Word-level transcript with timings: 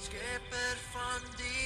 Skepper 0.00 0.76
van 0.92 1.22
die 1.36 1.59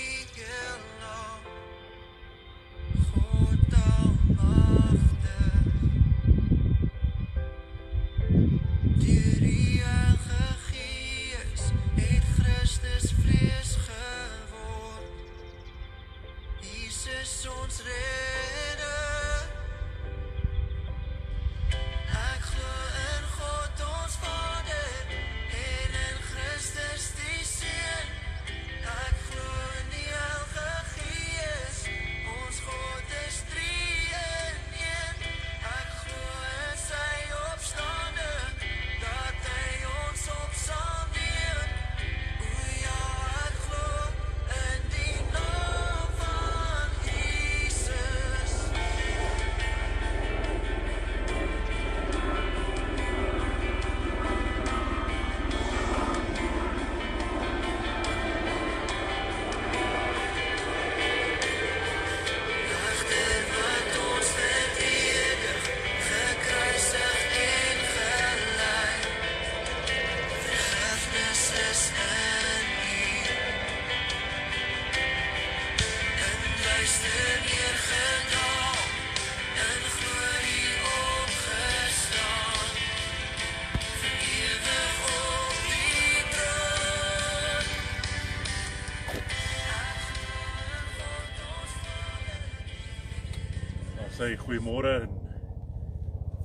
sê 94.14 94.36
goeiemôre 94.38 94.90
en 95.02 95.14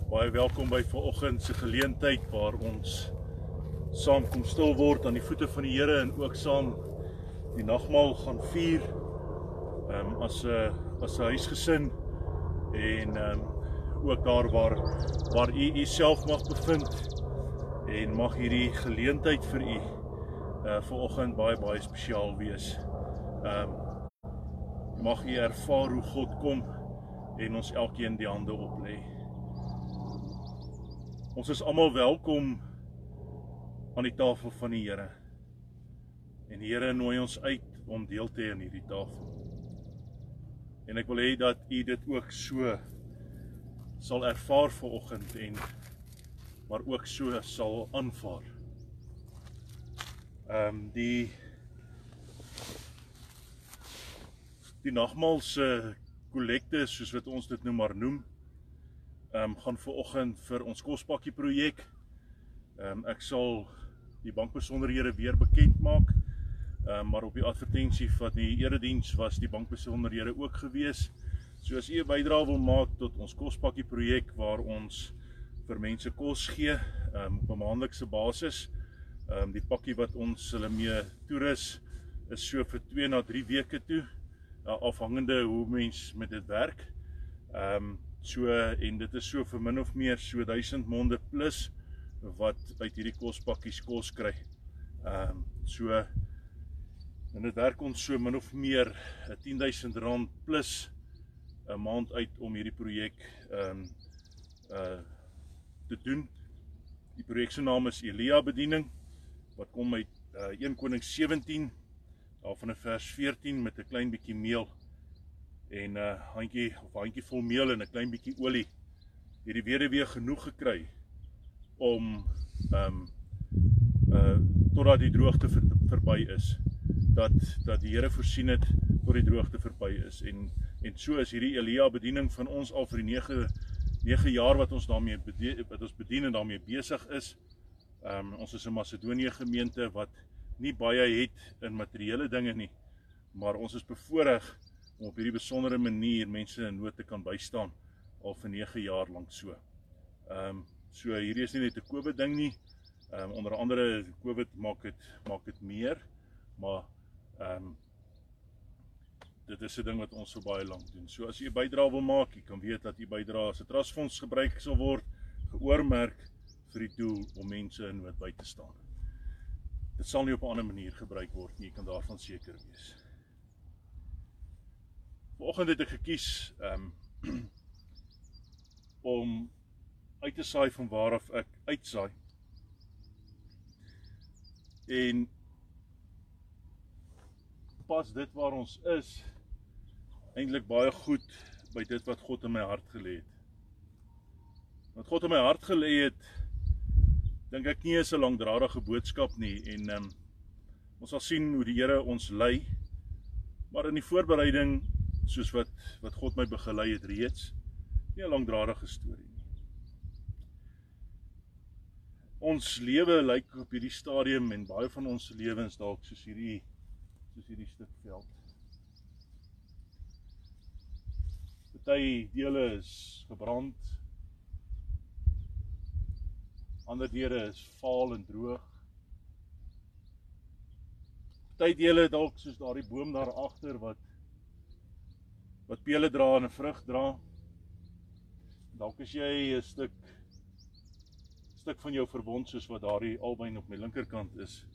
baie 0.10 0.32
welkom 0.34 0.72
by 0.72 0.80
vanoggend 0.90 1.44
se 1.46 1.54
geleentheid 1.54 2.24
waar 2.34 2.56
ons 2.66 2.94
saam 3.94 4.24
kom 4.34 4.42
stil 4.42 4.72
word 4.80 5.06
aan 5.06 5.20
die 5.20 5.22
voete 5.22 5.46
van 5.54 5.68
die 5.68 5.76
Here 5.76 6.00
en 6.02 6.10
ook 6.18 6.34
saam 6.40 6.72
die 7.54 7.66
nagmaal 7.68 8.16
gaan 8.24 8.40
vier. 8.56 8.88
Um, 9.94 10.16
as 10.26 10.40
'n 10.46 10.74
as 11.06 11.20
'n 11.20 11.30
huisgesin 11.30 11.92
en 12.74 13.18
um, 13.18 13.46
ook 14.02 14.26
daar 14.26 14.50
waar 14.50 14.76
waar 15.36 15.54
u 15.54 15.70
u 15.82 15.86
self 15.86 16.26
mag 16.26 16.42
bevind 16.50 16.90
en 17.86 18.16
mag 18.16 18.34
hierdie 18.34 18.74
geleentheid 18.82 19.46
vir 19.46 19.62
u 19.62 19.78
uh 20.66 20.82
vanoggend 20.90 21.36
baie 21.36 21.58
baie 21.58 21.82
spesiaal 21.82 22.34
wees. 22.38 22.80
Ehm 23.44 23.70
um, 23.70 25.04
mag 25.04 25.26
u 25.26 25.36
ervaar 25.38 25.90
hoe 25.94 26.04
God 26.04 26.38
kom 26.42 26.79
en 27.40 27.56
ons 27.56 27.72
elkeen 27.72 28.18
die 28.20 28.28
hande 28.28 28.52
oplê. 28.52 28.98
Ons 31.40 31.52
is 31.54 31.62
almal 31.64 31.94
welkom 31.96 32.58
aan 33.96 34.08
die 34.08 34.16
tafel 34.16 34.52
van 34.60 34.76
die 34.76 34.82
Here. 34.84 35.08
En 36.52 36.60
die 36.60 36.74
Here 36.74 36.92
nooi 36.94 37.16
ons 37.22 37.38
uit 37.46 37.78
om 37.88 38.04
deel 38.10 38.28
te 38.36 38.44
hê 38.44 38.52
aan 38.52 38.64
hierdie 38.66 38.84
tafel. 38.90 39.30
En 40.90 41.00
ek 41.00 41.08
wil 41.08 41.22
hê 41.24 41.30
dat 41.40 41.62
u 41.72 41.80
dit 41.88 42.10
ook 42.12 42.32
so 42.36 42.74
sal 44.04 44.26
ervaar 44.28 44.72
vanoggend 44.76 45.36
en 45.40 45.56
maar 46.70 46.84
ook 46.86 47.08
so 47.08 47.40
sal 47.46 47.88
aanvaar. 47.96 48.44
Ehm 50.50 50.76
um, 50.76 50.84
die 50.94 51.30
die 54.84 54.92
nagmaal 54.96 55.40
se 55.44 55.96
kollekte 56.34 56.86
soos 56.88 57.12
wat 57.16 57.28
ons 57.28 57.48
dit 57.50 57.64
nou 57.66 57.74
maar 57.74 57.96
noem, 57.96 58.20
ehm 59.34 59.52
um, 59.52 59.56
gaan 59.64 59.78
ver 59.78 59.98
oggend 60.02 60.40
vir 60.48 60.64
ons 60.66 60.82
kospakkie 60.82 61.34
projek. 61.34 61.84
Ehm 62.80 63.00
um, 63.00 63.06
ek 63.12 63.22
sal 63.22 63.64
die 64.24 64.34
bankbesonderhede 64.34 65.14
weer 65.18 65.38
bekend 65.38 65.80
maak. 65.82 66.14
Ehm 66.88 67.00
um, 67.00 67.10
maar 67.14 67.28
op 67.28 67.38
die 67.38 67.46
advertensie 67.46 68.10
van 68.18 68.34
die 68.36 68.56
erediens 68.64 69.14
was 69.18 69.38
die 69.38 69.50
bankbesonderhede 69.50 70.34
ook 70.38 70.62
gewees. 70.64 71.10
So 71.62 71.78
as 71.78 71.90
u 71.90 72.00
'n 72.02 72.08
bydrae 72.08 72.46
wil 72.46 72.58
maak 72.58 72.90
tot 72.98 73.18
ons 73.18 73.36
kospakkie 73.36 73.84
projek 73.84 74.34
waar 74.36 74.60
ons 74.60 75.14
vir 75.68 75.80
mense 75.80 76.10
kos 76.12 76.48
gee, 76.48 76.74
ehm 77.14 77.26
um, 77.26 77.40
op 77.44 77.50
'n 77.56 77.60
maandelikse 77.60 78.06
basis. 78.06 78.70
Ehm 79.30 79.44
um, 79.44 79.52
die 79.52 79.66
pakkie 79.68 79.96
wat 79.96 80.16
ons 80.16 80.52
hulle 80.52 80.70
mee 80.70 81.04
toerus 81.28 81.82
is 82.30 82.42
so 82.50 82.64
vir 82.64 82.82
2 82.90 83.08
na 83.08 83.22
3 83.22 83.44
weke 83.46 83.80
toe 83.80 84.04
uh, 84.66 84.78
afhangende 84.82 85.42
hoe 85.44 85.68
mens 85.68 86.14
met 86.14 86.30
dit 86.30 86.46
werk. 86.46 86.86
Ehm 87.54 87.76
um, 87.76 87.98
so 88.22 88.48
en 88.52 88.98
dit 88.98 89.14
is 89.14 89.30
so 89.30 89.46
vir 89.48 89.62
min 89.62 89.80
of 89.80 89.94
meer 89.96 90.18
so 90.18 90.44
1000 90.44 90.88
monde 90.88 91.20
plus 91.30 91.70
wat 92.38 92.58
uit 92.80 92.96
hierdie 92.96 93.16
kospakkies 93.16 93.80
kos 93.86 94.12
kry. 94.12 94.34
Ehm 95.06 95.30
um, 95.30 95.46
so 95.66 96.04
en 97.34 97.46
dit 97.46 97.56
werk 97.56 97.82
ons 97.82 98.04
so 98.06 98.18
min 98.20 98.36
of 98.36 98.54
meer 98.54 98.92
'n 99.30 99.38
10000 99.44 99.96
rand 99.96 100.30
plus 100.46 100.92
'n 101.70 101.80
maand 101.80 102.14
uit 102.14 102.30
om 102.40 102.56
hierdie 102.56 102.76
projek 102.76 103.16
ehm 103.52 103.80
um, 103.80 103.88
uh 104.72 105.00
te 105.90 105.98
doen. 106.04 106.28
Die 107.18 107.24
projek 107.26 107.52
se 107.52 107.62
naam 107.62 107.88
is 107.88 108.04
Elia 108.06 108.42
bediening 108.46 108.86
wat 109.58 109.72
kom 109.72 109.94
uit 109.94 110.20
uh, 110.36 110.54
1 110.60 110.76
Konings 110.76 111.10
17 111.16 111.72
daarvan 112.42 112.72
'n 112.72 112.76
vers 112.76 113.06
14 113.14 113.62
met 113.62 113.80
'n 113.80 113.88
klein 113.90 114.10
bietjie 114.10 114.36
meel 114.36 114.68
en 115.70 115.92
'n 115.92 115.98
uh, 115.98 116.34
handjie 116.34 116.74
of 116.84 116.94
handjie 116.94 117.24
vol 117.24 117.42
meel 117.42 117.72
en 117.72 117.82
'n 117.82 117.92
klein 117.92 118.10
bietjie 118.10 118.36
olie. 118.38 118.68
Hierdie 119.44 119.64
weduwee 119.64 120.06
genoeg 120.06 120.44
gekry 120.44 120.90
om 121.78 122.26
ehm 122.72 122.86
um, 122.86 123.08
uh 124.14 124.38
totdat 124.74 125.00
die 125.00 125.12
droogte 125.12 125.50
ver, 125.50 125.64
verby 125.90 126.26
is. 126.36 126.58
Dat 127.16 127.36
dat 127.66 127.82
die 127.82 127.96
Here 127.96 128.10
voorsien 128.10 128.48
het 128.48 128.66
tot 129.06 129.14
die 129.14 129.24
droogte 129.24 129.60
verby 129.60 129.92
is 130.08 130.22
en 130.22 130.50
en 130.82 130.94
so 130.96 131.18
is 131.18 131.32
hierdie 131.32 131.58
Elia 131.58 131.90
bediening 131.90 132.32
van 132.34 132.48
ons 132.48 132.72
al 132.72 132.88
vir 132.88 133.04
die 133.04 133.12
9 133.14 133.48
9 134.04 134.32
jaar 134.32 134.58
wat 134.58 134.72
ons 134.72 134.88
daarmee 134.88 135.18
bedien, 135.18 135.66
wat 135.70 135.82
ons 135.82 135.96
bedien 135.96 136.26
en 136.26 136.32
daarmee 136.32 136.60
besig 136.66 137.08
is. 137.08 137.36
Ehm 138.04 138.34
um, 138.34 138.34
ons 138.34 138.54
is 138.54 138.66
'n 138.66 138.74
Macedonië 138.74 139.32
gemeente 139.32 139.92
wat 139.92 140.10
nie 140.60 140.74
baie 140.74 141.06
het 141.22 141.64
in 141.66 141.76
materiële 141.76 142.28
dinge 142.30 142.54
nie, 142.54 142.70
maar 143.34 143.56
ons 143.56 143.76
is 143.76 143.86
bevoorreg 143.86 144.46
om 145.00 145.08
op 145.08 145.16
hierdie 145.16 145.38
besondere 145.38 145.78
manier 145.78 146.28
mense 146.28 146.66
in 146.68 146.78
nood 146.78 146.96
te 146.96 147.04
kan 147.08 147.24
bystaan 147.24 147.72
al 148.24 148.36
vir 148.42 148.52
9 148.56 148.84
jaar 148.84 149.12
lank 149.16 149.32
so. 149.32 149.56
Ehm 150.30 150.60
um, 150.60 150.66
so 150.92 151.14
hierdie 151.14 151.46
is 151.46 151.54
nie 151.54 151.62
net 151.62 151.78
'n 151.78 151.88
Covid 151.90 152.18
ding 152.18 152.36
nie. 152.36 152.54
Ehm 153.12 153.32
um, 153.32 153.38
onder 153.42 153.56
andere 153.56 154.06
Covid 154.24 154.50
maak 154.56 154.82
dit 154.82 154.96
maak 155.28 155.46
dit 155.46 155.62
meer, 155.62 156.02
maar 156.58 156.84
ehm 157.40 157.70
um, 157.70 157.78
dit 159.48 159.62
is 159.62 159.78
'n 159.80 159.84
ding 159.84 160.00
wat 160.00 160.14
ons 160.14 160.32
so 160.32 160.42
baie 160.42 160.66
lank 160.66 160.92
doen. 160.94 161.08
So 161.08 161.28
as 161.28 161.40
jy 161.40 161.48
'n 161.48 161.54
bydrae 161.54 161.92
wil 161.92 162.02
maak, 162.02 162.36
jy 162.36 162.42
kan 162.42 162.60
weet 162.60 162.82
dat 162.82 163.00
u 163.00 163.08
bydrae 163.08 163.50
as 163.50 163.62
'n 163.62 163.66
trustfonds 163.66 164.20
gebruik 164.20 164.60
sal 164.60 164.78
word, 164.78 165.06
geoormerk 165.52 166.20
vir 166.74 166.88
die 166.88 166.96
doel 166.98 167.26
om 167.36 167.48
mense 167.48 167.90
in 167.90 168.02
nood 168.02 168.20
by 168.20 168.32
te 168.32 168.46
staan. 168.46 168.89
Dit 170.00 170.08
sal 170.08 170.24
nie 170.24 170.34
op 170.34 170.44
'n 170.44 170.52
ander 170.54 170.66
manier 170.66 170.94
gebruik 170.96 171.34
word 171.36 171.58
nie, 171.60 171.68
jy 171.68 171.76
kan 171.76 171.86
daarvan 171.86 172.20
seker 172.20 172.56
wees. 172.66 172.96
Vanoggend 175.38 175.70
het 175.70 175.82
ek 175.84 175.90
gekies 175.90 176.54
um 176.70 176.94
om 179.16 179.52
uit 180.20 180.36
te 180.36 180.44
saai 180.44 180.72
van 180.72 180.88
waar 180.88 181.18
af 181.20 181.30
ek 181.30 181.52
uitsaai. 181.66 182.12
En 184.88 185.28
pas 187.88 188.14
dit 188.14 188.34
waar 188.34 188.56
ons 188.56 188.80
is 188.96 189.24
eintlik 190.36 190.68
baie 190.68 190.92
goed 190.92 191.28
by 191.76 191.84
dit 191.84 192.08
wat 192.08 192.24
God 192.24 192.44
in 192.48 192.56
my 192.56 192.64
hart 192.72 192.88
gelê 192.96 193.20
het. 193.20 193.32
Wat 194.96 195.12
God 195.12 195.28
in 195.28 195.36
my 195.36 195.44
hart 195.44 195.66
gelê 195.68 195.92
het, 196.06 196.30
dink 197.52 197.68
ek 197.68 197.84
nie 197.84 197.98
is 198.00 198.14
'n 198.14 198.22
langdradige 198.22 198.82
boodskap 198.82 199.38
nie 199.38 199.62
en 199.66 199.90
ehm 199.90 200.04
um, 200.04 200.10
Ons 201.00 201.14
sal 201.14 201.22
sien 201.24 201.54
hoe 201.56 201.64
die 201.64 201.78
Here 201.78 202.02
ons 202.04 202.28
lei. 202.30 202.66
Maar 203.72 203.88
in 203.88 203.96
die 203.96 204.04
voorbereiding 204.04 204.82
soos 205.30 205.52
wat 205.56 205.70
wat 206.04 206.18
God 206.20 206.36
my 206.36 206.46
begelei 206.50 206.90
het 206.92 207.06
reeds 207.08 207.54
nie 208.16 208.26
'n 208.26 208.32
langdradige 208.34 208.88
storie 208.88 209.28
nie. 209.28 209.38
Ons 212.40 212.80
lewe 212.80 213.22
lyk 213.22 213.56
op 213.56 213.72
hierdie 213.72 213.94
stadium 213.94 214.52
en 214.52 214.66
baie 214.66 214.90
van 214.90 215.08
ons 215.08 215.30
lewens 215.30 215.78
dalk 215.78 216.04
soos 216.04 216.26
hierdie 216.26 216.62
soos 217.34 217.48
hierdie 217.48 217.70
stuk 217.70 217.94
veld. 218.04 218.28
Party 221.86 222.30
dele 222.34 222.76
is 222.78 223.26
gebrand. 223.28 223.99
Ander 226.90 227.10
dele 227.12 227.44
is 227.52 227.60
vaal 227.80 228.16
en 228.16 228.26
droog. 228.26 228.64
Party 231.60 231.76
dele 231.78 232.08
dalk 232.10 232.40
soos 232.42 232.58
daardie 232.58 232.86
boom 232.90 233.12
daar 233.14 233.30
agter 233.44 233.78
wat 233.78 234.00
wat 235.70 235.84
pele 235.86 236.10
dra 236.10 236.30
en 236.38 236.48
'n 236.48 236.56
vrug 236.56 236.80
dra. 236.86 237.04
Dalk 238.80 239.00
as 239.06 239.12
jy 239.14 239.54
'n 239.58 239.62
stuk 239.62 239.94
stuk 241.62 241.80
van 241.80 241.94
jou 241.94 242.08
verwond 242.08 242.50
soos 242.50 242.68
wat 242.68 242.82
daardie 242.82 243.20
albei 243.20 243.56
op 243.58 243.70
my 243.70 243.76
linkerkant 243.76 244.36
is. 244.38 244.66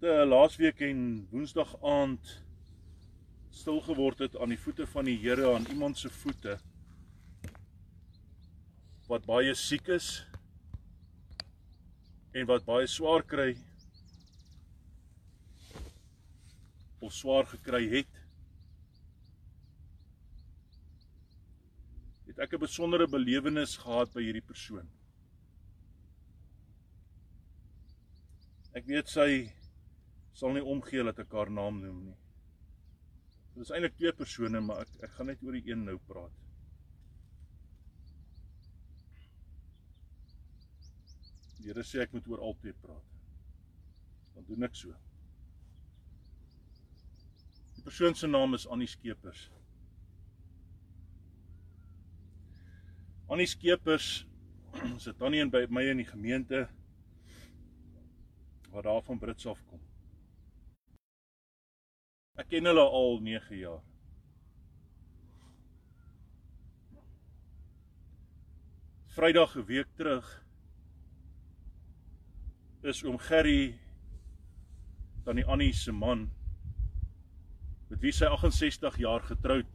te 0.00 0.24
laasweek 0.28 0.80
en 0.80 1.28
woensdag 1.30 1.70
aand 1.82 2.42
stil 3.50 3.80
geword 3.80 4.18
het 4.18 4.36
aan 4.36 4.48
die 4.52 4.58
voete 4.60 4.86
van 4.86 5.04
die 5.04 5.18
Here 5.18 5.54
aan 5.54 5.64
iemand 5.72 5.98
se 5.98 6.10
voete 6.10 6.58
wat 9.08 9.26
baie 9.26 9.54
siek 9.54 9.88
is 9.96 10.08
en 12.34 12.48
wat 12.50 12.66
baie 12.68 12.86
swaar 12.90 13.24
kry 13.34 13.52
of 17.00 17.14
swaar 17.14 17.46
gekry 17.52 17.84
het 17.96 18.22
het 22.26 22.42
ek 22.46 22.54
'n 22.54 22.64
besondere 22.66 23.06
belewenis 23.06 23.76
gehad 23.84 24.12
by 24.14 24.22
hierdie 24.26 24.48
persoon 24.52 24.90
ek 28.76 28.84
weet 28.90 29.08
sy 29.08 29.30
sal 30.36 30.52
nie 30.52 30.64
omgee 30.74 31.04
dat 31.06 31.20
ek 31.22 31.32
haar 31.32 31.50
naam 31.50 31.80
noem 31.80 32.00
nie. 32.10 32.16
Dit 33.54 33.64
is 33.64 33.70
eintlik 33.72 33.94
twee 33.96 34.12
persone, 34.18 34.60
maar 34.60 34.84
ek 34.84 35.06
ek 35.08 35.14
gaan 35.16 35.30
net 35.32 35.44
oor 35.46 35.56
die 35.56 35.70
een 35.70 35.86
nou 35.88 35.96
praat. 36.10 36.45
Die 41.66 41.72
Here 41.72 41.82
sê 41.82 41.98
ek 41.98 42.12
moet 42.14 42.28
oor 42.30 42.38
albei 42.46 42.70
praat. 42.78 43.14
Dan 44.36 44.44
doen 44.46 44.66
ek 44.68 44.76
so. 44.78 44.92
Die 47.74 47.82
persoon 47.82 48.14
se 48.14 48.30
naam 48.30 48.54
is 48.54 48.68
Annie 48.70 48.86
Skeepers. 48.86 49.48
Annie 53.26 53.50
Skeepers 53.50 54.12
sit 55.02 55.18
tannie 55.18 55.42
in 55.42 55.50
by 55.50 55.64
my 55.66 55.82
in 55.90 56.04
die 56.04 56.06
gemeente 56.06 56.68
wat 58.70 58.86
daar 58.86 59.02
van 59.02 59.18
Brits 59.18 59.50
af 59.50 59.58
kom. 59.66 59.82
Ek 62.38 62.54
ken 62.54 62.70
hulle 62.70 62.86
al 62.86 63.22
9 63.26 63.62
jaar. 63.64 63.82
Vrydag 69.18 69.58
'n 69.58 69.66
week 69.74 69.96
terug 69.98 70.45
is 72.86 73.02
oom 73.02 73.18
Gerry 73.18 73.74
dan 75.26 75.40
die 75.40 75.46
Annie 75.50 75.72
se 75.74 75.92
man 75.92 76.28
met 77.90 77.98
wie 78.02 78.12
sy 78.14 78.28
68 78.30 78.98
jaar 79.02 79.24
getroud 79.26 79.66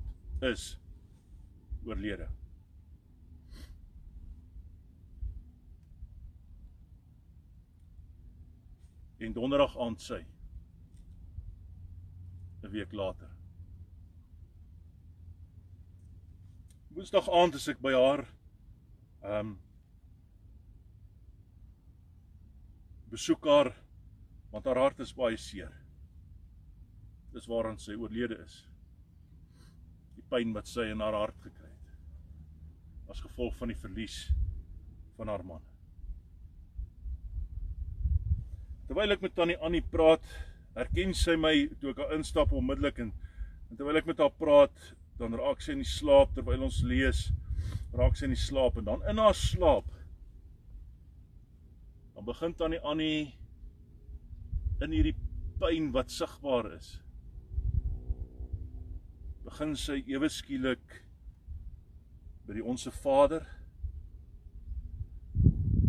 is 0.48 0.78
oorlede. 1.84 2.28
En 9.22 9.36
donderdag 9.36 9.76
aand 9.78 10.02
sy 10.02 10.22
'n 12.64 12.72
week 12.72 12.92
later. 12.92 13.28
Woensdag 16.96 17.28
aand 17.30 17.56
is 17.56 17.68
ek 17.68 17.80
by 17.82 17.92
haar 17.94 18.26
ehm 19.22 19.52
um, 19.52 19.60
besoek 23.12 23.46
haar 23.46 23.74
want 24.52 24.68
haar 24.68 24.80
hart 24.80 25.00
is 25.04 25.14
baie 25.16 25.38
seer. 25.40 25.72
Dis 27.32 27.48
waaraan 27.48 27.80
sy 27.80 27.96
oorlede 27.96 28.38
is. 28.44 28.58
Die 30.18 30.26
pyn 30.32 30.52
wat 30.56 30.68
sy 30.68 30.90
in 30.92 31.04
haar 31.04 31.16
hart 31.16 31.38
gekry 31.44 31.70
het 31.70 33.12
as 33.12 33.20
gevolg 33.20 33.56
van 33.60 33.68
die 33.68 33.76
verlies 33.76 34.18
van 35.18 35.28
haar 35.28 35.44
man. 35.44 35.64
Terwyl 38.88 39.16
ek 39.16 39.24
met 39.24 39.36
tannie 39.36 39.58
Annie 39.60 39.84
praat, 39.84 40.24
herken 40.78 41.12
sy 41.16 41.36
my 41.40 41.54
toe 41.82 41.92
ek 41.92 42.00
haar 42.00 42.16
instap 42.16 42.54
onmiddellik 42.56 43.02
en, 43.04 43.12
en 43.68 43.80
terwyl 43.80 44.00
ek 44.00 44.08
met 44.08 44.24
haar 44.24 44.32
praat, 44.40 44.88
dan 45.20 45.36
raak 45.36 45.60
sy 45.64 45.76
in 45.76 45.84
die 45.84 45.92
slaap 45.92 46.32
terwyl 46.36 46.64
ons 46.70 46.80
lees, 46.88 47.26
raak 47.96 48.16
sy 48.16 48.30
in 48.30 48.36
die 48.36 48.40
slaap 48.40 48.80
en 48.80 48.88
dan 48.88 49.04
in 49.12 49.20
haar 49.20 49.36
slaap 49.36 49.92
dan 52.22 52.26
begin 52.26 52.54
tannie 52.54 52.80
Annie 52.86 53.34
in 54.82 54.92
hierdie 54.94 55.16
pyn 55.58 55.88
wat 55.94 56.12
sigbaar 56.14 56.68
is. 56.76 57.00
Begin 59.42 59.74
sy 59.74 60.04
ewe 60.06 60.30
skielik 60.30 61.00
by 62.46 62.60
die 62.60 62.66
onsse 62.66 62.94
Vader 63.02 63.48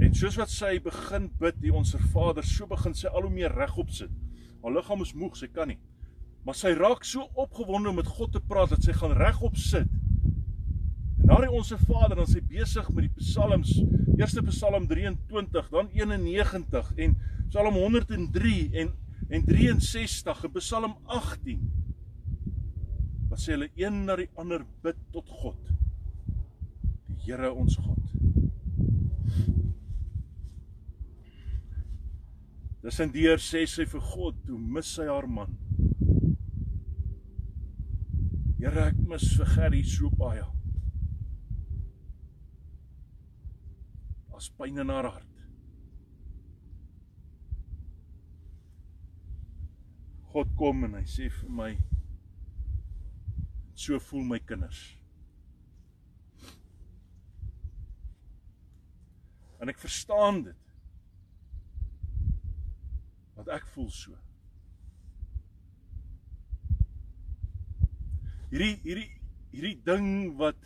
En 0.02 0.16
soos 0.18 0.34
wat 0.40 0.50
sy 0.50 0.80
begin 0.82 1.28
bid, 1.38 1.60
die 1.62 1.70
onsse 1.70 2.00
Vader, 2.10 2.42
so 2.42 2.66
begin 2.66 2.96
sy 2.96 3.06
al 3.12 3.22
hoe 3.22 3.30
meer 3.30 3.52
regop 3.54 3.92
sit. 3.94 4.10
Haar 4.64 4.74
liggaam 4.74 5.04
is 5.04 5.12
moeg, 5.14 5.36
sy 5.38 5.46
kan 5.52 5.70
nie. 5.70 5.78
Maar 6.42 6.56
sy 6.58 6.72
raak 6.74 7.06
so 7.06 7.28
opgewonde 7.38 7.92
om 7.92 8.00
met 8.00 8.10
God 8.10 8.32
te 8.34 8.42
praat 8.42 8.72
dat 8.74 8.82
sy 8.82 8.96
gaan 8.98 9.14
regop 9.20 9.54
sit. 9.60 9.92
En 11.22 11.30
na 11.30 11.38
die 11.44 11.52
onsse 11.54 11.78
Vader 11.84 12.18
dan 12.18 12.26
sy 12.26 12.42
besig 12.42 12.88
met 12.90 13.06
die 13.06 13.14
psalms, 13.20 13.76
eerste 14.22 14.42
Psalm 14.42 14.86
23, 14.86 15.68
dan 15.68 15.88
91 15.92 16.92
en 16.94 17.16
Psalm 17.48 17.74
103 17.74 18.70
en 18.72 18.92
en 19.28 19.42
63 19.46 20.44
en 20.44 20.52
Psalm 20.52 20.96
18. 21.06 21.58
Wat 23.30 23.40
sê 23.40 23.56
hulle 23.56 23.70
een 23.74 24.04
na 24.06 24.16
die 24.20 24.28
ander 24.38 24.62
bid 24.84 24.98
tot 25.14 25.30
God. 25.42 25.72
Die 27.08 27.18
Here 27.24 27.50
ons 27.54 27.78
God. 27.80 27.98
Dis 32.82 32.98
en 33.02 33.12
deur 33.14 33.42
sê 33.42 33.64
sy 33.70 33.86
vir 33.90 34.06
God, 34.12 34.38
toe 34.46 34.58
mis 34.58 34.94
sy 34.98 35.06
haar 35.10 35.26
man. 35.30 35.54
Here, 38.58 38.90
ek 38.90 38.98
mis 39.06 39.32
vir 39.38 39.54
Gerry 39.56 39.86
so 39.86 40.10
baie. 40.18 40.51
As 44.42 44.48
pyn 44.58 44.80
in 44.82 44.88
haar 44.90 45.06
hart. 45.06 45.42
God 50.32 50.48
kom 50.58 50.80
en 50.82 50.96
hy 50.98 51.02
sê 51.06 51.28
vir 51.30 51.52
my 51.58 51.68
so 53.78 54.00
voel 54.08 54.24
my 54.32 54.40
kinders. 54.42 54.80
En 59.62 59.70
ek 59.70 59.78
verstaan 59.78 60.42
dit 60.48 60.58
want 63.36 63.54
ek 63.60 63.70
voel 63.76 63.90
so. 63.94 64.18
Hierdie 68.50 68.74
hierdie 68.88 69.10
hierdie 69.54 69.76
ding 69.86 70.10
wat 70.42 70.58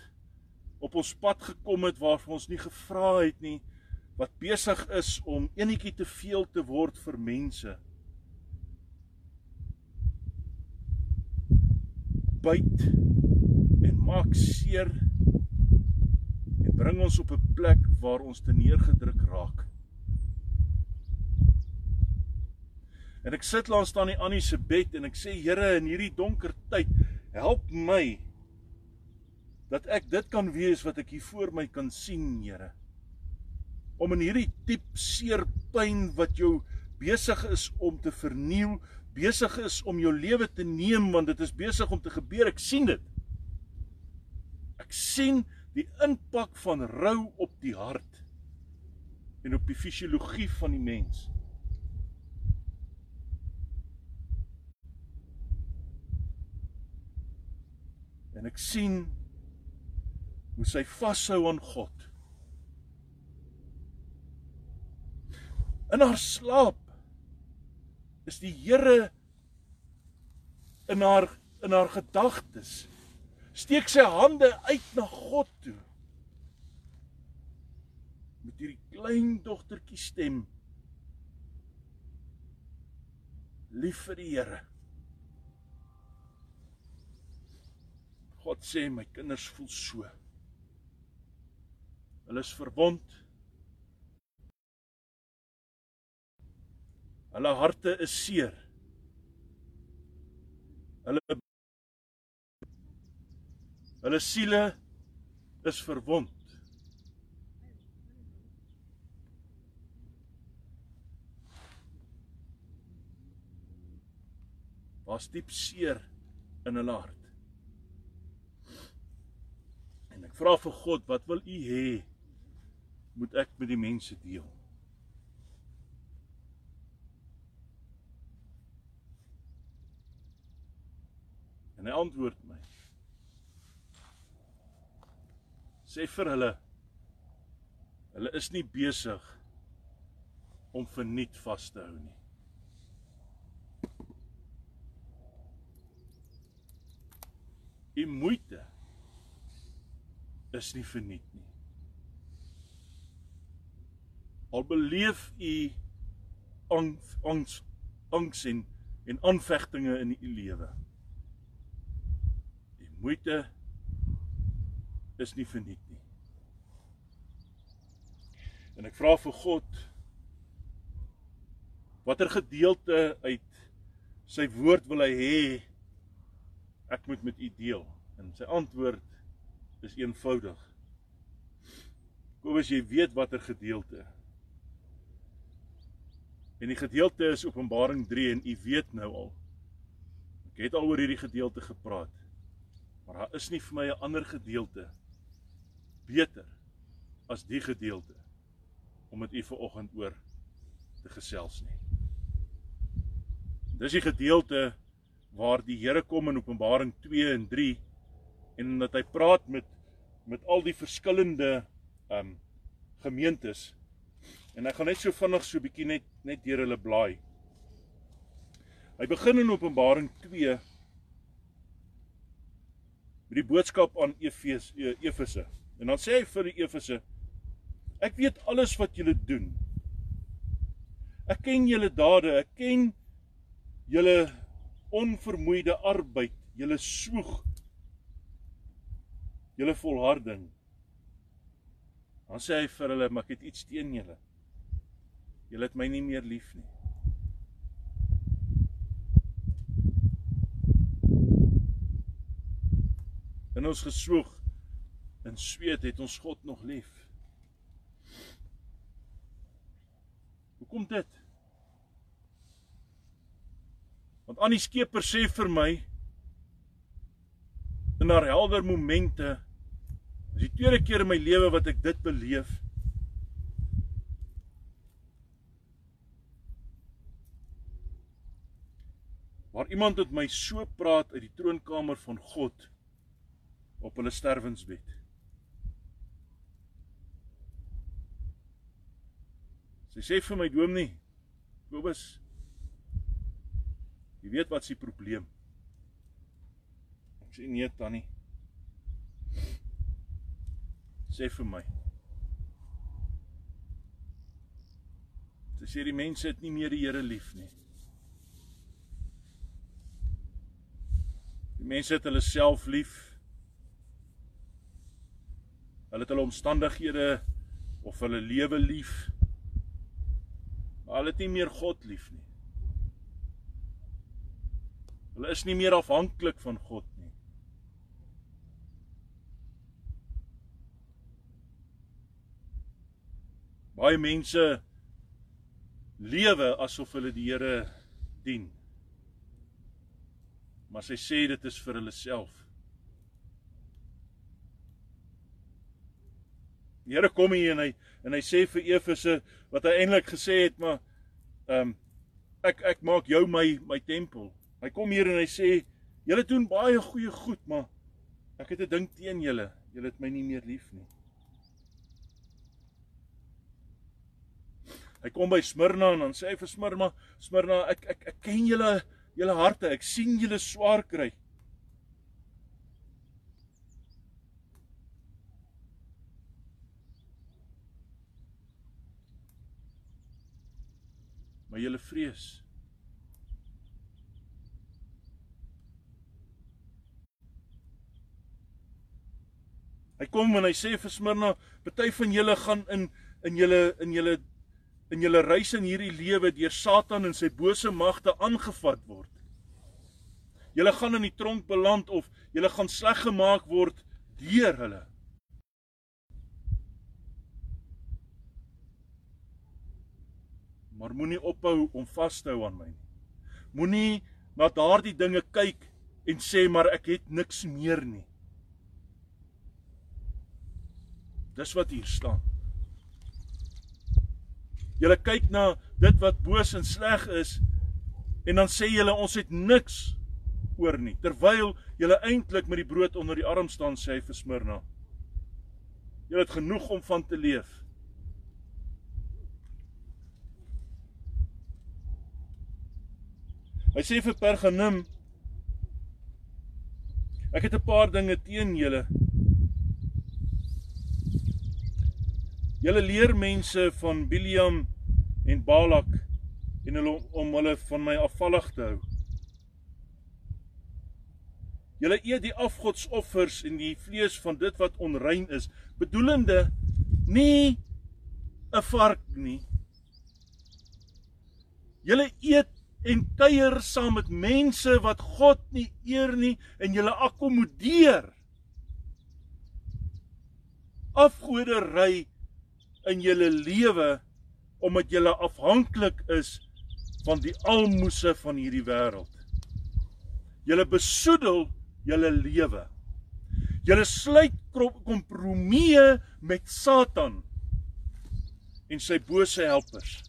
op 0.80 0.94
ons 0.94 1.14
pad 1.20 1.42
gekom 1.42 1.86
het 1.88 1.98
waarvan 1.98 2.36
ons 2.36 2.48
nie 2.48 2.60
gevra 2.60 3.12
het 3.24 3.40
nie, 3.44 3.60
wat 4.16 4.32
besig 4.40 4.80
is 4.96 5.18
om 5.28 5.48
enetjie 5.56 5.92
te 5.96 6.06
veel 6.08 6.46
te 6.52 6.64
word 6.64 6.96
vir 7.04 7.18
mense. 7.20 7.76
Byt 12.46 12.86
en 12.86 13.96
maak 14.06 14.32
seer 14.38 14.92
en 16.64 16.76
bring 16.76 17.00
ons 17.04 17.18
op 17.20 17.32
'n 17.32 17.54
plek 17.54 17.82
waar 18.00 18.20
ons 18.20 18.40
te 18.40 18.52
neergedruk 18.52 19.20
raak. 19.28 19.66
En 23.24 23.34
ek 23.34 23.42
sit 23.42 23.68
langs 23.68 23.88
staan 23.88 24.06
die 24.06 24.18
Annie 24.18 24.40
se 24.40 24.56
bed 24.56 24.94
en 24.94 25.04
ek 25.04 25.16
sê 25.16 25.34
Here 25.42 25.76
in 25.76 25.86
hierdie 25.86 26.14
donker 26.14 26.54
tyd 26.70 26.86
help 27.32 27.70
my 27.70 28.18
dat 29.72 29.86
ek 29.90 30.10
dit 30.10 30.28
kan 30.30 30.50
wees 30.54 30.84
wat 30.86 30.98
ek 31.02 31.14
hier 31.16 31.24
voor 31.26 31.52
my 31.54 31.66
kan 31.66 31.90
sien 31.90 32.42
Here. 32.44 32.72
om 33.98 34.12
in 34.12 34.26
hierdie 34.26 34.50
diep 34.68 34.84
seer 34.98 35.46
pyn 35.72 36.10
wat 36.18 36.36
jou 36.36 36.60
besig 37.00 37.40
is 37.48 37.70
om 37.80 37.96
te 38.00 38.12
verniel, 38.12 38.76
besig 39.16 39.54
is 39.64 39.78
om 39.88 39.96
jou 40.00 40.12
lewe 40.12 40.48
te 40.52 40.66
neem 40.68 41.08
want 41.14 41.30
dit 41.30 41.40
is 41.40 41.54
besig 41.56 41.90
om 41.92 42.00
te 42.00 42.12
gebeur. 42.12 42.50
Ek 42.50 42.60
sien 42.60 42.84
dit. 42.90 43.00
Ek 44.80 44.92
sien 44.92 45.42
die 45.76 45.86
impak 46.04 46.52
van 46.60 46.84
rou 46.92 47.32
op 47.40 47.52
die 47.64 47.72
hart 47.76 48.20
en 49.46 49.56
op 49.56 49.64
die 49.68 49.78
fisiologie 49.78 50.48
van 50.58 50.76
die 50.76 50.82
mens. 50.82 51.26
En 58.36 58.48
ek 58.48 58.60
sien 58.60 59.06
hoe 60.56 60.66
sy 60.68 60.82
vashou 60.96 61.42
aan 61.50 61.60
God. 61.60 62.06
In 65.92 66.02
haar 66.02 66.18
slaap 66.18 66.80
is 68.26 68.40
die 68.42 68.52
Here 68.64 69.10
in 70.90 71.02
haar 71.02 71.28
in 71.64 71.72
haar 71.72 71.90
gedagtes. 71.90 72.86
Steek 73.56 73.88
sy 73.88 74.04
hande 74.04 74.50
uit 74.68 74.88
na 74.96 75.06
God 75.10 75.50
toe. 75.64 75.76
Met 78.46 78.60
hierdie 78.60 78.80
klein 78.92 79.30
dogtertjie 79.44 79.98
stem. 79.98 80.42
Lief 83.76 84.04
vir 84.08 84.20
die 84.20 84.30
Here. 84.34 84.60
God 88.44 88.62
sê 88.62 88.86
my 88.92 89.06
kinders 89.16 89.48
voel 89.56 89.72
so. 89.72 90.06
Hulle 92.26 92.42
is 92.42 92.52
verwond. 92.58 93.18
Hulle 97.36 97.52
harte 97.60 97.96
is 98.02 98.14
seer. 98.24 98.54
Hulle 101.06 101.20
Hulle 104.06 104.20
siele 104.22 104.62
is 105.66 105.80
verwond. 105.82 106.30
Daar's 115.06 115.26
diep 115.30 115.50
seer 115.50 115.98
in 116.66 116.78
hulle 116.78 116.94
hart. 117.00 117.30
En 120.14 120.26
ek 120.26 120.38
vra 120.38 120.54
vir 120.62 120.78
God, 120.84 121.06
wat 121.10 121.26
wil 121.30 121.42
U 121.42 121.58
hê 121.70 121.88
moet 123.16 123.34
ek 123.42 123.52
met 123.60 123.70
die 123.72 123.80
mense 123.80 124.16
deel? 124.22 124.46
En 131.76 131.88
hy 131.88 131.96
antwoord 131.96 132.38
my. 132.48 132.58
Sê 135.86 136.06
vir 136.10 136.32
hulle 136.34 136.52
hulle 138.16 138.30
is 138.38 138.48
nie 138.52 138.64
besig 138.72 139.24
om 140.76 140.86
verniet 140.88 141.36
vas 141.44 141.68
te 141.72 141.84
hou 141.84 141.96
nie. 141.96 142.14
U 147.96 148.06
moeite 148.12 148.60
is 150.56 150.72
nie 150.76 150.84
verniet 150.84 151.36
nie. 151.36 151.45
Al 154.56 154.64
beleef 154.64 155.32
u 155.36 155.72
angs 156.72 157.16
angs 157.22 157.62
angs 158.08 158.44
en 158.44 158.64
en 159.04 159.18
aanvegtinge 159.22 159.98
in 159.98 160.16
u 160.20 160.30
lewe. 160.34 160.68
Die 162.78 162.88
moeite 162.98 163.36
is 165.16 165.34
nie 165.36 165.46
verniet 165.46 165.82
nie. 165.92 166.00
En 168.80 168.88
ek 168.88 168.96
vra 168.96 169.12
vir 169.20 169.36
God 169.42 169.78
watter 172.08 172.32
gedeelte 172.32 173.04
uit 173.28 173.62
sy 174.30 174.48
woord 174.56 174.88
wil 174.88 175.04
hy 175.04 175.12
hê 175.20 175.38
ek 176.96 177.06
moet 177.12 177.28
met 177.28 177.38
u 177.38 177.52
deel. 177.60 177.86
En 178.16 178.32
sy 178.40 178.48
antwoord 178.48 179.84
is 179.84 180.00
eenvoudig. 180.00 180.58
Kobus, 182.40 182.72
jy 182.72 182.80
weet 182.88 183.14
watter 183.14 183.42
gedeelte. 183.44 184.06
En 186.60 186.70
die 186.72 186.78
gedeelte 186.78 187.32
is 187.34 187.44
Openbaring 187.44 188.06
3 188.08 188.30
en 188.32 188.42
u 188.44 188.56
weet 188.64 188.92
nou 188.96 189.10
al. 189.12 189.32
Ek 190.52 190.66
het 190.66 190.74
al 190.74 190.86
oor 190.88 191.02
hierdie 191.02 191.20
gedeelte 191.20 191.60
gepraat. 191.60 192.12
Maar 193.06 193.22
daar 193.22 193.34
is 193.36 193.50
nie 193.52 193.60
vir 193.60 193.74
my 193.74 193.86
'n 193.88 194.00
ander 194.00 194.24
gedeelte 194.24 194.88
beter 196.06 196.46
as 197.28 197.44
die 197.44 197.60
gedeelte 197.60 198.14
om 199.10 199.18
met 199.18 199.34
u 199.34 199.42
vanoggend 199.42 199.94
oor 199.94 200.14
te 201.02 201.08
gesels 201.08 201.62
nie. 201.62 201.78
Dis 203.78 203.92
die 203.92 204.00
gedeelte 204.00 204.74
waar 205.36 205.62
die 205.62 205.76
Here 205.76 206.02
kom 206.02 206.28
in 206.28 206.36
Openbaring 206.36 206.94
2 207.04 207.32
en 207.34 207.46
3 207.48 207.78
en 208.56 208.78
dat 208.78 208.92
hy 208.92 209.02
praat 209.02 209.48
met 209.48 209.64
met 210.26 210.42
al 210.50 210.62
die 210.62 210.74
verskillende 210.74 211.64
um 212.10 212.32
gemeentes. 213.04 213.74
En 214.56 214.66
ek 214.68 214.78
gaan 214.78 214.88
net 214.88 215.02
so 215.02 215.12
vinnig 215.12 215.44
so 215.44 215.60
bietjie 215.60 215.84
net 215.88 216.04
net 216.24 216.40
deur 216.44 216.62
hulle 216.64 216.78
blaai. 216.80 217.18
Hy 218.96 219.06
begin 219.10 219.42
in 219.42 219.52
Openbaring 219.52 220.08
2 220.22 220.54
met 223.26 223.36
die 223.36 223.44
boodskap 223.44 223.98
aan 224.00 224.14
Efes 224.24 224.70
Efese. 225.04 225.44
En 225.76 225.92
dan 225.92 226.00
sê 226.00 226.20
hy 226.20 226.24
vir 226.30 226.48
die 226.48 226.56
Efese: 226.64 227.02
Ek 228.00 228.16
weet 228.16 228.40
alles 228.48 228.76
wat 228.80 228.96
julle 228.96 229.12
doen. 229.28 229.50
Ek 231.28 231.42
ken 231.44 231.66
julle 231.68 231.90
dade, 231.92 232.38
ek 232.40 232.48
ken 232.56 232.92
julle 233.92 234.30
onvermoeide 234.94 235.74
arbeid, 235.84 236.32
julle 236.56 236.78
soeg, 236.80 237.42
julle 239.60 239.74
volharding. 239.76 240.46
Dan 242.30 242.40
sê 242.42 242.62
hy 242.62 242.70
vir 242.78 242.94
hulle, 242.94 243.08
"Maar 243.10 243.24
ek 243.24 243.36
het 243.36 243.42
iets 243.42 243.64
teen 243.64 243.92
julle. 243.94 244.16
Julle 245.50 245.68
het 245.68 245.76
my 245.78 245.88
nie 245.88 246.02
meer 246.02 246.22
lief 246.22 246.54
nie." 246.54 246.66
In 253.56 253.66
ons 253.66 253.82
gesoog 253.82 254.28
in 255.26 255.36
sweet 255.36 255.82
het 255.82 256.00
ons 256.00 256.18
God 256.18 256.38
nog 256.44 256.62
lief. 256.62 257.06
Hoekom 260.58 260.86
dit? 260.86 261.08
Want 264.26 264.38
Annie 264.38 264.58
Skeper 264.58 265.04
sê 265.06 265.24
vir 265.30 265.50
my 265.50 265.70
in 268.02 268.10
haar 268.12 268.26
helder 268.28 268.64
momente 268.66 269.36
is 270.34 270.44
die 270.44 270.52
tweede 270.58 270.82
keer 270.84 271.04
in 271.04 271.10
my 271.10 271.18
lewe 271.18 271.48
wat 271.54 271.70
ek 271.70 271.78
dit 271.84 272.00
beleef. 272.04 272.50
Waar 279.56 279.70
iemand 279.72 279.96
met 280.02 280.12
my 280.12 280.26
so 280.28 280.66
praat 280.76 281.14
uit 281.14 281.24
die 281.24 281.32
troonkamer 281.38 281.96
van 282.04 282.20
God 282.34 282.68
op 283.80 283.96
hulle 283.96 284.12
sterwensbed. 284.12 284.92
Sy 289.96 290.04
sê 290.04 290.20
vir 290.20 290.36
my 290.36 290.50
dominee, 290.52 290.92
Kobus, 291.72 292.04
Jy 294.26 294.32
weet 294.32 294.48
wat 294.50 294.64
se 294.66 294.74
probleem. 294.74 295.22
Ek 297.22 297.36
sê 297.36 297.44
nee 297.46 297.68
tannie. 297.78 298.02
Sê 301.14 301.28
vir 301.30 301.46
my. 301.46 301.60
Sy 305.60 305.70
sê 305.76 305.84
die 305.86 305.94
mense 305.94 306.26
het 306.26 306.42
nie 306.42 306.50
meer 306.56 306.74
die 306.74 306.82
Here 306.82 307.04
lief 307.06 307.28
nie. 307.38 307.46
Die 311.56 311.66
mense 311.66 311.96
het 311.96 312.04
hulle 312.08 312.20
self 312.20 312.66
lief. 312.70 312.94
Hulle 315.90 316.04
het 316.04 316.12
hulle 316.12 316.26
omstandighede 316.26 317.08
of 317.86 318.00
hulle 318.04 318.20
lewe 318.20 318.58
lief. 318.58 319.08
Maar 320.86 321.00
hulle 321.00 321.14
het 321.14 321.22
nie 321.24 321.32
meer 321.32 321.50
God 321.50 321.84
lief 321.84 322.10
nie. 322.12 322.22
Hulle 325.16 325.32
is 325.32 325.46
nie 325.48 325.56
meer 325.56 325.72
afhanklik 325.72 326.38
van 326.44 326.58
God 326.68 326.84
nie. 327.00 327.10
Baie 333.76 333.98
mense 334.00 334.44
lewe 336.00 336.52
asof 336.64 336.92
hulle 336.96 337.14
die 337.16 337.30
Here 337.30 337.64
dien. 338.24 338.50
Maar 340.70 340.82
sy 340.82 340.98
sê 341.00 341.26
dit 341.30 341.44
is 341.44 341.58
vir 341.64 341.80
hulle 341.80 341.94
self. 341.94 342.32
Die 346.86 346.94
Here 346.94 347.10
kom 347.10 347.34
hier 347.34 347.54
en 347.54 347.64
hy 347.64 347.72
en 348.06 348.14
hy 348.14 348.22
sê 348.22 348.44
vir 348.46 348.68
Efese 348.76 349.20
wat 349.50 349.66
hy 349.66 349.72
eintlik 349.80 350.06
gesê 350.12 350.44
het, 350.44 350.58
maar 350.62 350.78
ehm 351.48 351.72
um, 351.72 351.76
ek 352.46 352.60
ek 352.62 352.82
maak 352.86 353.08
jou 353.10 353.24
my 353.26 353.58
my 353.66 353.80
tempel. 353.82 354.28
Hy 354.62 354.70
kom 354.70 354.92
hier 354.94 355.08
en 355.10 355.18
hy 355.18 355.26
sê 355.30 355.48
julle 356.06 356.22
doen 356.26 356.46
baie 356.46 356.78
goeie 356.78 357.10
goed, 357.10 357.40
maar 357.50 357.66
ek 358.38 358.54
het 358.54 358.60
'n 358.60 358.70
ding 358.70 358.86
teen 358.94 359.22
julle. 359.22 359.50
Julle 359.74 359.90
het 359.90 360.00
my 360.00 360.08
nie 360.08 360.22
meer 360.22 360.46
lief 360.46 360.72
nie. 360.72 360.86
Hy 365.02 365.10
kom 365.10 365.30
by 365.30 365.40
Smyrna 365.40 365.92
en 365.92 366.00
dan 366.00 366.14
sê 366.14 366.30
hy 366.30 366.36
vir 366.36 366.48
Smyrna, 366.48 366.92
Smyrna, 367.20 367.66
ek 367.70 367.84
ek 367.90 368.06
ek 368.06 368.20
ken 368.22 368.46
julle 368.46 368.82
julle 369.16 369.36
harte. 369.36 369.70
Ek 369.72 369.84
sien 369.84 370.18
julle 370.20 370.38
swaar 370.42 370.84
kry. 370.86 371.10
Maar 381.50 381.62
julle 381.64 381.80
vrees. 381.80 382.26
Hy 389.96 390.04
kom 390.12 390.34
en 390.36 390.44
hy 390.44 390.52
sê 390.52 390.74
vir 390.76 390.92
Smyrna, 390.92 391.30
party 391.64 391.88
van 391.96 392.12
julle 392.12 392.34
gaan 392.36 392.66
in 392.74 392.90
in 393.26 393.38
julle 393.40 393.60
in 393.82 393.94
julle 393.96 394.18
in 394.94 395.02
julle 395.02 395.22
reis 395.26 395.52
in 395.56 395.66
hierdie 395.66 395.92
lewe 395.94 396.30
deur 396.34 396.54
Satan 396.54 397.08
en 397.08 397.14
sy 397.16 397.30
bose 397.32 397.70
magte 397.74 398.14
aangevat 398.22 398.82
word. 398.86 399.10
Julle 400.56 400.72
gaan 400.72 400.96
in 400.96 401.04
die 401.08 401.14
tronk 401.14 401.46
beland 401.50 401.90
of 401.90 402.06
julle 402.36 402.50
gaan 402.52 402.70
sleg 402.70 403.02
gemaak 403.04 403.48
word 403.50 403.82
deur 404.20 404.56
hulle. 404.62 404.82
Maar 410.76 410.94
moenie 410.94 411.20
ophou 411.20 411.70
om 411.72 411.86
vas 411.96 412.20
te 412.22 412.30
hou 412.32 412.44
aan 412.46 412.56
my 412.56 412.68
nie. 412.68 412.82
Moenie 413.56 414.02
na 414.36 414.50
daardie 414.52 414.94
dinge 414.96 415.24
kyk 415.32 415.66
en 416.06 416.20
sê 416.22 416.44
maar 416.52 416.68
ek 416.70 416.92
het 416.94 417.10
niks 417.10 417.42
meer 417.48 417.82
nie. 417.84 418.04
Dis 421.36 421.52
wat 421.56 421.72
hier 421.72 421.88
staan. 421.88 422.22
Julle 424.80 424.96
kyk 425.00 425.30
na 425.32 425.54
dit 425.80 426.00
wat 426.00 426.22
boos 426.24 426.54
en 426.54 426.64
sleg 426.64 427.06
is 427.20 427.38
en 428.26 428.40
dan 428.40 428.50
sê 428.50 428.68
julle 428.68 428.92
ons 428.92 429.14
het 429.16 429.30
niks 429.30 429.96
oor 430.58 430.78
nie. 430.78 430.96
Terwyl 431.02 431.54
julle 431.80 432.00
eintlik 432.02 432.48
met 432.48 432.60
die 432.62 432.68
brood 432.68 432.96
onder 432.96 433.16
die 433.16 433.26
arm 433.26 433.48
staan 433.48 433.76
sê 433.80 433.96
hy 433.96 434.00
vir 434.04 434.16
Smyrna. 434.16 434.58
Julle 436.10 436.24
het 436.24 436.34
genoeg 436.38 436.68
om 436.70 436.82
van 436.82 437.04
te 437.06 437.16
leef. 437.16 437.48
Hy 443.76 443.82
sê 443.84 444.00
vir 444.00 444.16
Pergamum 444.16 444.84
Ek 447.36 447.42
het 447.42 447.54
'n 447.54 447.64
paar 447.68 447.90
dinge 447.90 448.16
teen 448.16 448.56
julle. 448.56 448.86
Julle 452.64 452.80
leer 452.80 453.12
mense 453.12 453.68
van 453.82 454.06
Biliam 454.08 454.62
en 455.28 455.42
Balak 455.44 455.88
en 456.66 456.78
hulle 456.78 456.94
om 457.12 457.34
hulle 457.36 457.52
van 457.68 457.82
my 457.84 457.96
afvallig 458.00 458.46
te 458.56 458.62
hou. 458.64 458.78
Julle 461.84 461.98
eet 462.00 462.24
die 462.24 462.32
afgodsoffers 462.46 463.42
en 463.44 463.58
die 463.60 463.74
vlees 463.84 464.16
van 464.24 464.38
dit 464.40 464.56
wat 464.62 464.80
onrein 464.80 465.28
is, 465.36 465.50
bedoelende 465.76 466.46
nie 467.06 467.58
'n 468.52 468.62
vark 468.72 469.04
nie. 469.14 469.40
Julle 471.84 472.08
eet 472.22 472.50
en 472.84 473.04
kuier 473.18 473.60
saam 473.60 473.94
met 473.94 474.08
mense 474.08 474.80
wat 474.80 475.00
God 475.00 475.40
nie 475.52 475.70
eer 475.84 476.16
nie 476.16 476.38
en 476.58 476.72
julle 476.72 476.90
akkommodeer. 476.90 478.12
Afgoderry 480.94 482.06
in 482.90 483.02
julle 483.02 483.30
lewe 483.30 483.96
omdat 484.64 484.90
julle 484.90 485.12
afhanklik 485.22 486.00
is 486.16 486.36
van 487.06 487.20
die 487.22 487.34
almoses 487.46 488.18
van 488.22 488.38
hierdie 488.40 488.64
wêreld. 488.66 489.10
Julle 490.46 490.66
besoedel 490.70 491.46
julle 491.86 492.10
lewe. 492.10 492.64
Julle 493.66 493.84
sluit 493.86 494.34
kompromieë 494.54 495.98
met 496.22 496.46
Satan 496.50 497.20
en 498.70 498.82
sy 498.82 498.98
bose 499.02 499.46
helpers. 499.46 500.00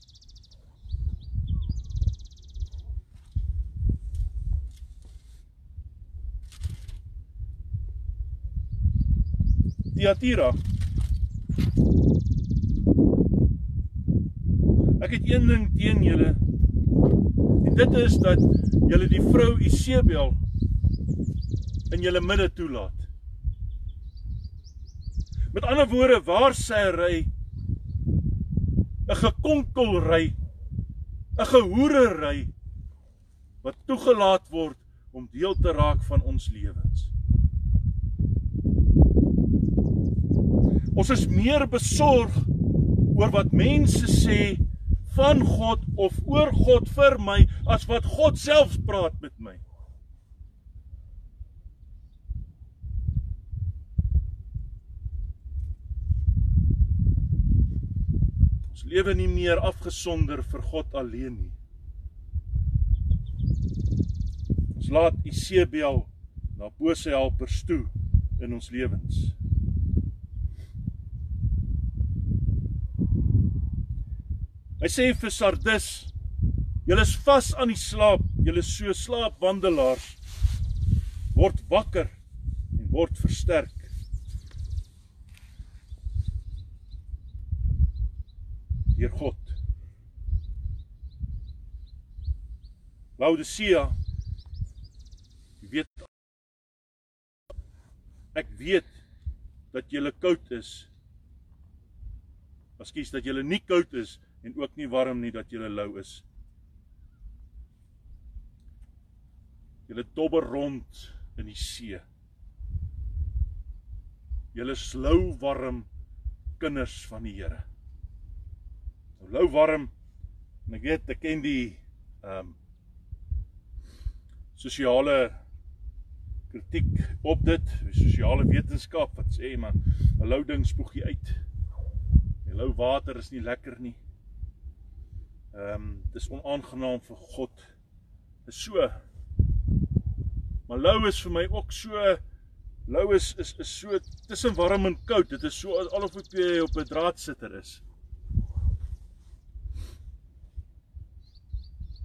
Tiatira. 9.97 10.51
Ek 15.07 15.13
het 15.13 15.29
een 15.31 15.45
ding 15.47 15.67
teen 15.71 16.01
julle. 16.03 16.33
En 17.63 17.75
dit 17.79 17.93
is 18.01 18.17
dat 18.19 18.41
julle 18.91 19.05
die 19.07 19.21
vrou 19.23 19.53
Isebel 19.63 20.33
in 21.95 22.03
julle 22.03 22.19
midde 22.19 22.49
toelaat. 22.51 23.05
Met 25.55 25.63
ander 25.63 25.87
woorde, 25.87 26.19
waar 26.27 26.51
sy 26.59 26.81
ry 26.91 27.15
'n 29.07 29.15
gekonkelry, 29.23 30.35
'n 31.39 31.49
gehoerery 31.55 32.51
wat 33.63 33.79
toegelaat 33.87 34.43
word 34.49 34.77
om 35.11 35.29
deel 35.31 35.55
te 35.55 35.71
raak 35.71 36.03
van 36.03 36.21
ons 36.21 36.51
lewens. 36.51 37.09
Ons 40.95 41.09
is 41.09 41.27
meer 41.27 41.63
besorg 41.69 42.35
oor 43.15 43.31
wat 43.31 43.51
mense 43.51 44.03
sê 44.11 44.66
van 45.17 45.41
God 45.41 45.85
of 45.97 46.17
oor 46.29 46.51
God 46.53 46.89
vir 46.93 47.17
my 47.17 47.39
as 47.73 47.87
wat 47.89 48.05
God 48.17 48.37
self 48.37 48.75
praat 48.85 49.15
met 49.23 49.33
my. 49.41 49.55
Ons 58.69 58.85
lewe 58.91 59.17
nie 59.17 59.29
meer 59.31 59.61
afgesonder 59.71 60.45
vir 60.51 60.67
God 60.73 60.93
alleen 61.01 61.39
nie. 61.39 61.53
Ons 64.77 64.93
laat 64.93 65.25
Isebel 65.25 66.03
na 66.57 66.69
bose 66.77 67.09
helpers 67.09 67.63
toe 67.67 67.83
in 68.39 68.53
ons 68.53 68.69
lewens. 68.71 69.27
Hy 74.77 74.89
sê 74.93 75.05
vir 75.17 75.31
Sardis: 75.33 75.85
"Julle 76.85 77.01
is 77.01 77.15
vas 77.25 77.47
aan 77.57 77.71
die 77.71 77.79
slaap, 77.81 78.21
julle 78.45 78.61
so 78.61 78.93
slaapwandelaars. 78.93 80.05
Word 81.33 81.63
wakker 81.69 82.11
en 82.77 82.85
word 82.91 83.17
versterk." 83.17 83.73
Deur 88.97 89.13
God. 89.17 89.41
Laodicea 93.17 93.87
Jy 95.61 95.69
weet 95.73 96.05
ek 98.37 98.53
weet 98.61 98.93
dat 99.73 99.89
jy 99.89 100.13
koud 100.21 100.53
is. 100.53 100.85
Ekskuus 102.77 103.09
dat 103.09 103.25
jy 103.25 103.41
nie 103.41 103.63
koud 103.65 103.93
is 103.97 104.19
en 104.43 104.57
ook 104.57 104.75
nie 104.75 104.87
warm 104.87 105.21
nie 105.21 105.31
dat 105.31 105.51
jy 105.51 105.69
lou 105.69 105.97
is. 105.99 106.21
Jy 109.87 110.03
dobber 110.15 110.43
rond 110.43 111.03
in 111.39 111.47
die 111.47 111.55
see. 111.55 111.99
Jy 114.57 114.65
is 114.73 114.93
lou 114.97 115.33
warm 115.39 115.85
kinders 116.59 117.05
van 117.07 117.23
die 117.27 117.35
Here. 117.37 117.63
Nou 119.21 119.31
lou 119.37 119.47
warm 119.53 119.89
en 120.67 120.77
ek 120.77 120.83
weet 120.83 121.11
ek 121.13 121.21
ken 121.23 121.43
die 121.45 121.77
ehm 122.23 122.47
um, 122.47 122.55
sosiale 124.57 125.29
kritiek 126.49 126.89
op 127.21 127.43
dit, 127.45 127.73
die 127.85 127.93
sosiale 127.93 128.47
wetenskap 128.49 129.13
wat 129.19 129.29
sê 129.35 129.53
maar 129.61 129.75
'n 129.75 130.27
lou 130.27 130.43
ding 130.43 130.65
spoeg 130.65 130.95
jy 130.95 131.03
uit. 131.13 131.29
Die 132.45 132.55
lou 132.57 132.73
water 132.73 133.17
is 133.17 133.31
nie 133.31 133.41
lekker 133.41 133.77
nie. 133.79 133.95
Ehm 135.53 135.73
um, 135.73 135.91
dis 136.13 136.29
onaangenaam 136.29 137.01
vir 137.07 137.17
God. 137.35 137.67
Is 138.47 138.63
so. 138.63 138.89
Maar 140.67 140.79
lou 140.79 141.07
is 141.07 141.21
vir 141.23 141.31
my 141.31 141.45
ook 141.49 141.71
so 141.71 142.17
lou 142.87 143.13
is 143.15 143.33
is 143.37 143.53
is 143.59 143.79
so 143.79 143.99
tussen 144.27 144.55
warm 144.55 144.85
en 144.85 144.97
koud. 145.05 145.29
Dit 145.29 145.43
is 145.43 145.59
so 145.59 145.75
alof 145.95 146.15
jy 146.31 146.59
op 146.63 146.77
'n 146.77 146.87
draadsitter 146.87 147.55
is. 147.59 147.81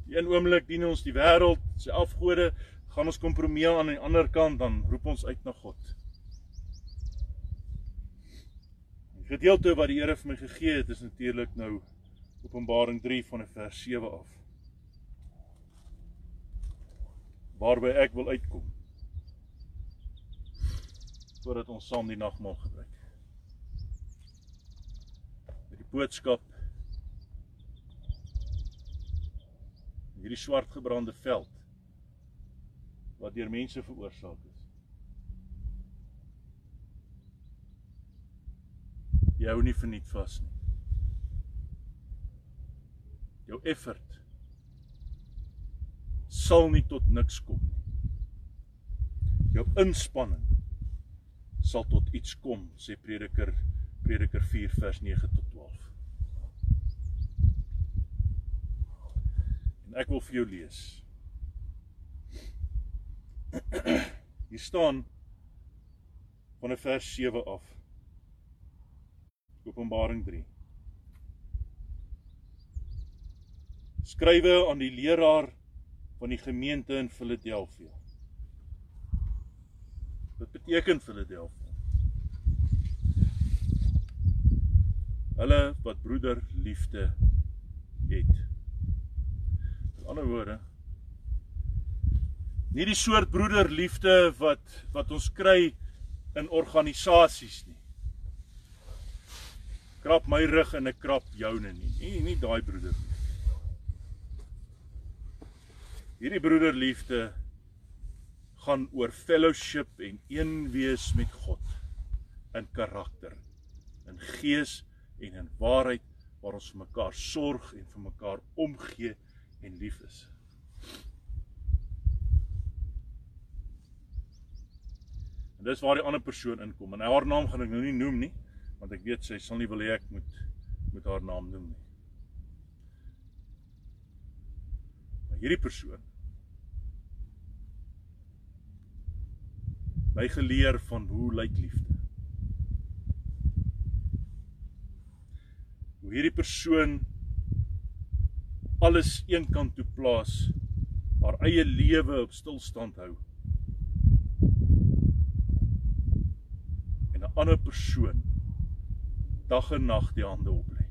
Die 0.07 0.19
een 0.19 0.27
oomblik 0.29 0.67
dien 0.67 0.85
ons 0.85 1.03
die 1.03 1.15
wêreld, 1.17 1.61
sy 1.81 1.91
afgode, 1.91 2.51
gaan 2.93 3.07
ons 3.07 3.19
kompromie 3.19 3.69
aan 3.69 3.95
die 3.95 3.99
ander 3.99 4.29
kant 4.29 4.59
dan 4.59 4.83
roep 4.91 5.07
ons 5.07 5.25
uit 5.25 5.45
na 5.45 5.53
God. 5.53 5.77
Die 9.17 9.25
gedeelte 9.31 9.75
wat 9.75 9.89
die 9.89 10.01
Here 10.01 10.17
vir 10.17 10.29
my 10.29 10.37
gegee 10.37 10.75
het 10.83 10.91
is 10.93 11.01
natuurlik 11.01 11.55
nou 11.57 11.81
Openbaring 12.43 13.03
3 13.03 13.27
van 13.27 13.47
vers 13.47 13.83
7 13.83 14.13
af. 14.13 14.27
Waarby 17.59 17.93
ek 18.03 18.15
wil 18.19 18.29
uitkom. 18.29 18.65
Voordat 21.43 21.69
ons 21.69 21.87
saam 21.87 22.11
die 22.11 22.19
nagmaal 22.19 22.57
gebruik. 22.63 22.99
Met 25.71 25.79
die 25.79 25.91
boodskap 25.91 26.43
hierdie 30.23 30.39
swart 30.39 30.71
gebrande 30.71 31.13
veld 31.13 31.51
wat 33.19 33.35
deur 33.35 33.51
mense 33.51 33.83
veroorsaak 33.83 34.39
is. 34.51 34.63
Jy 39.43 39.51
hou 39.51 39.63
nie 39.67 39.75
verniet 39.75 40.07
vas 40.15 40.39
nie. 40.43 40.52
Jou 43.47 43.61
effort 43.69 44.19
sal 46.33 46.71
nie 46.73 46.85
tot 46.89 47.07
niks 47.13 47.41
kom 47.45 47.61
nie. 47.61 47.83
Jou 49.53 49.67
inspanning 49.83 50.47
sal 51.63 51.85
tot 51.91 52.09
iets 52.17 52.35
kom, 52.43 52.67
sê 52.81 52.97
Prediker 52.97 53.53
Prediker 54.03 54.43
4 54.43 54.73
vers 54.81 55.01
9 55.05 55.29
tot 55.35 55.45
12. 55.53 55.91
En 59.87 60.01
ek 60.03 60.11
wil 60.11 60.23
vir 60.27 60.39
jou 60.41 60.47
lees. 60.51 60.81
Hier 64.51 64.65
staan 64.65 65.05
van 66.61 66.77
vers 66.77 67.15
7 67.15 67.45
af. 67.47 67.63
Openbaring 69.65 70.25
3. 70.27 70.43
Skrywe 74.03 74.55
aan 74.71 74.81
die 74.83 74.91
leraar 74.91 75.53
van 76.19 76.33
die 76.35 76.39
gemeente 76.39 76.97
in 76.99 77.11
Filadelfia. 77.11 77.91
Wat 80.39 80.51
beteken 80.53 81.01
Filadelfia? 81.01 81.71
Hulle 85.39 85.61
wat 85.83 86.03
broeder 86.03 86.43
liefde 86.65 87.13
het. 88.11 88.35
Met 89.97 90.07
ander 90.07 90.27
woorde, 90.27 90.59
nie 92.73 92.87
die 92.89 92.97
soort 92.99 93.31
broederliefde 93.31 94.33
wat 94.39 94.83
wat 94.95 95.11
ons 95.15 95.31
kry 95.37 95.73
in 96.39 96.51
organisasies 96.51 97.63
nie. 97.69 97.79
Krap 100.03 100.27
my 100.27 100.43
rug 100.51 100.75
en 100.75 100.91
ek 100.91 100.99
krap 101.03 101.27
joune 101.39 101.73
nie. 101.77 101.95
Nie 102.01 102.21
nie 102.27 102.37
daai 102.41 102.63
broeder 102.67 102.95
nie. 102.97 103.09
Hierdie 106.23 106.39
broederliefde 106.39 107.33
gaan 108.63 108.85
oor 108.95 109.11
fellowship 109.11 109.89
en 109.99 110.21
een 110.31 110.53
wees 110.71 111.09
met 111.19 111.33
God 111.43 111.73
in 112.55 112.69
karakter, 112.77 113.33
in 114.07 114.21
gees 114.39 114.85
en 115.19 115.35
in 115.41 115.49
waarheid 115.59 116.05
waar 116.45 116.61
ons 116.61 116.69
vir 116.71 116.79
mekaar 116.85 117.17
sorg 117.19 117.73
en 117.75 117.89
vir 117.95 118.05
mekaar 118.05 118.43
omgee 118.67 119.17
en 119.67 119.81
lief 119.81 119.97
is. 120.07 120.21
En 125.59 125.67
dis 125.73 125.83
waar 125.83 125.99
die 125.99 126.07
ander 126.07 126.23
persoon 126.23 126.63
inkom 126.63 126.95
en 126.95 127.03
haar 127.03 127.27
naam 127.27 127.51
gaan 127.51 127.67
ek 127.67 127.75
nou 127.75 127.83
nie 127.83 127.97
noem 127.99 128.23
nie 128.29 128.31
want 128.79 128.95
ek 128.95 129.03
weet 129.11 129.27
sy 129.27 129.41
sal 129.43 129.59
nie 129.59 129.71
wil 129.75 129.83
hê 129.83 129.97
ek 129.97 130.07
moet 130.15 130.41
moet 130.95 131.11
haar 131.17 131.27
naam 131.27 131.51
noem 131.51 131.67
nie. 131.67 131.85
Maar 135.27 135.43
hierdie 135.43 135.63
persoon 135.67 136.12
my 140.15 140.29
geleer 140.29 140.79
van 140.89 141.07
hoe 141.09 141.31
lyk 141.35 141.55
liefde. 141.57 141.97
Hoe 146.01 146.13
hierdie 146.13 146.35
persoon 146.37 146.99
alles 148.83 149.23
eenkant 149.31 149.77
toe 149.77 149.87
plaas, 149.97 150.51
haar 151.23 151.39
eie 151.47 151.65
lewe 151.65 152.19
op 152.27 152.35
stilstand 152.35 152.99
hou. 153.01 153.15
En 157.15 157.23
'n 157.23 157.33
ander 157.35 157.59
persoon 157.59 158.23
dag 159.49 159.71
en 159.71 159.87
nag 159.87 160.13
die 160.17 160.25
hande 160.25 160.51
op 160.51 160.69
lê. 160.73 160.87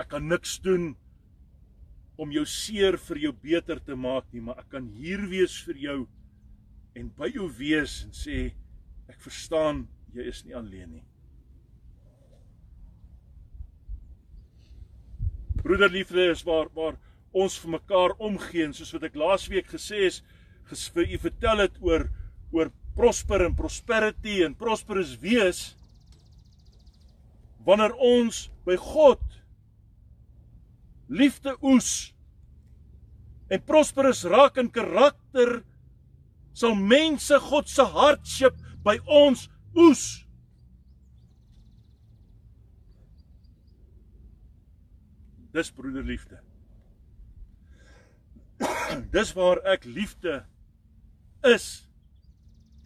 Ek 0.00 0.08
kan 0.08 0.26
niks 0.26 0.60
doen 0.60 0.96
om 2.20 2.32
jou 2.34 2.44
seer 2.44 2.98
vir 3.08 3.22
jou 3.24 3.32
beter 3.32 3.80
te 3.80 3.96
maak 3.96 4.26
nie, 4.32 4.42
maar 4.44 4.60
ek 4.60 4.68
kan 4.74 4.88
hier 5.00 5.22
wees 5.30 5.54
vir 5.64 5.78
jou 5.80 6.00
en 6.98 7.08
by 7.16 7.30
jou 7.32 7.46
wees 7.56 8.00
en 8.04 8.12
sê 8.16 8.50
ek 9.08 9.22
verstaan 9.24 9.86
jy 10.12 10.26
is 10.28 10.42
nie 10.44 10.56
alleen 10.58 10.98
nie. 10.98 11.04
Broederliefde 15.60 16.30
is 16.32 16.44
waar 16.44 16.68
waar 16.76 16.98
ons 17.32 17.56
vir 17.62 17.76
mekaar 17.76 18.16
omgee 18.18 18.66
en 18.66 18.74
soos 18.74 18.92
wat 18.96 19.06
ek 19.06 19.18
laasweek 19.18 19.68
gesê 19.70 20.06
het, 20.08 20.22
vir 20.70 21.06
u 21.14 21.18
vertel 21.24 21.64
het 21.64 21.76
oor 21.82 22.08
oor 22.52 22.70
prosper 22.96 23.46
en 23.46 23.54
prosperity 23.56 24.40
en 24.44 24.54
prosperous 24.58 25.14
wees 25.22 25.70
wanneer 27.66 27.94
ons 27.96 28.48
by 28.66 28.76
God 28.80 29.22
liefde 31.10 31.56
oes. 31.60 32.14
En 33.50 33.62
prosperus 33.66 34.22
raak 34.30 34.60
in 34.62 34.70
karakter 34.70 35.60
sal 36.54 36.76
mense 36.78 37.38
God 37.50 37.68
se 37.70 37.82
hartship 37.82 38.56
by 38.86 38.96
ons 39.06 39.48
oes. 39.74 40.04
Dis 45.50 45.72
broederliefde 45.74 46.38
dis 49.14 49.30
waar 49.34 49.58
ek 49.72 49.86
liefde 49.88 50.42
is. 51.48 51.88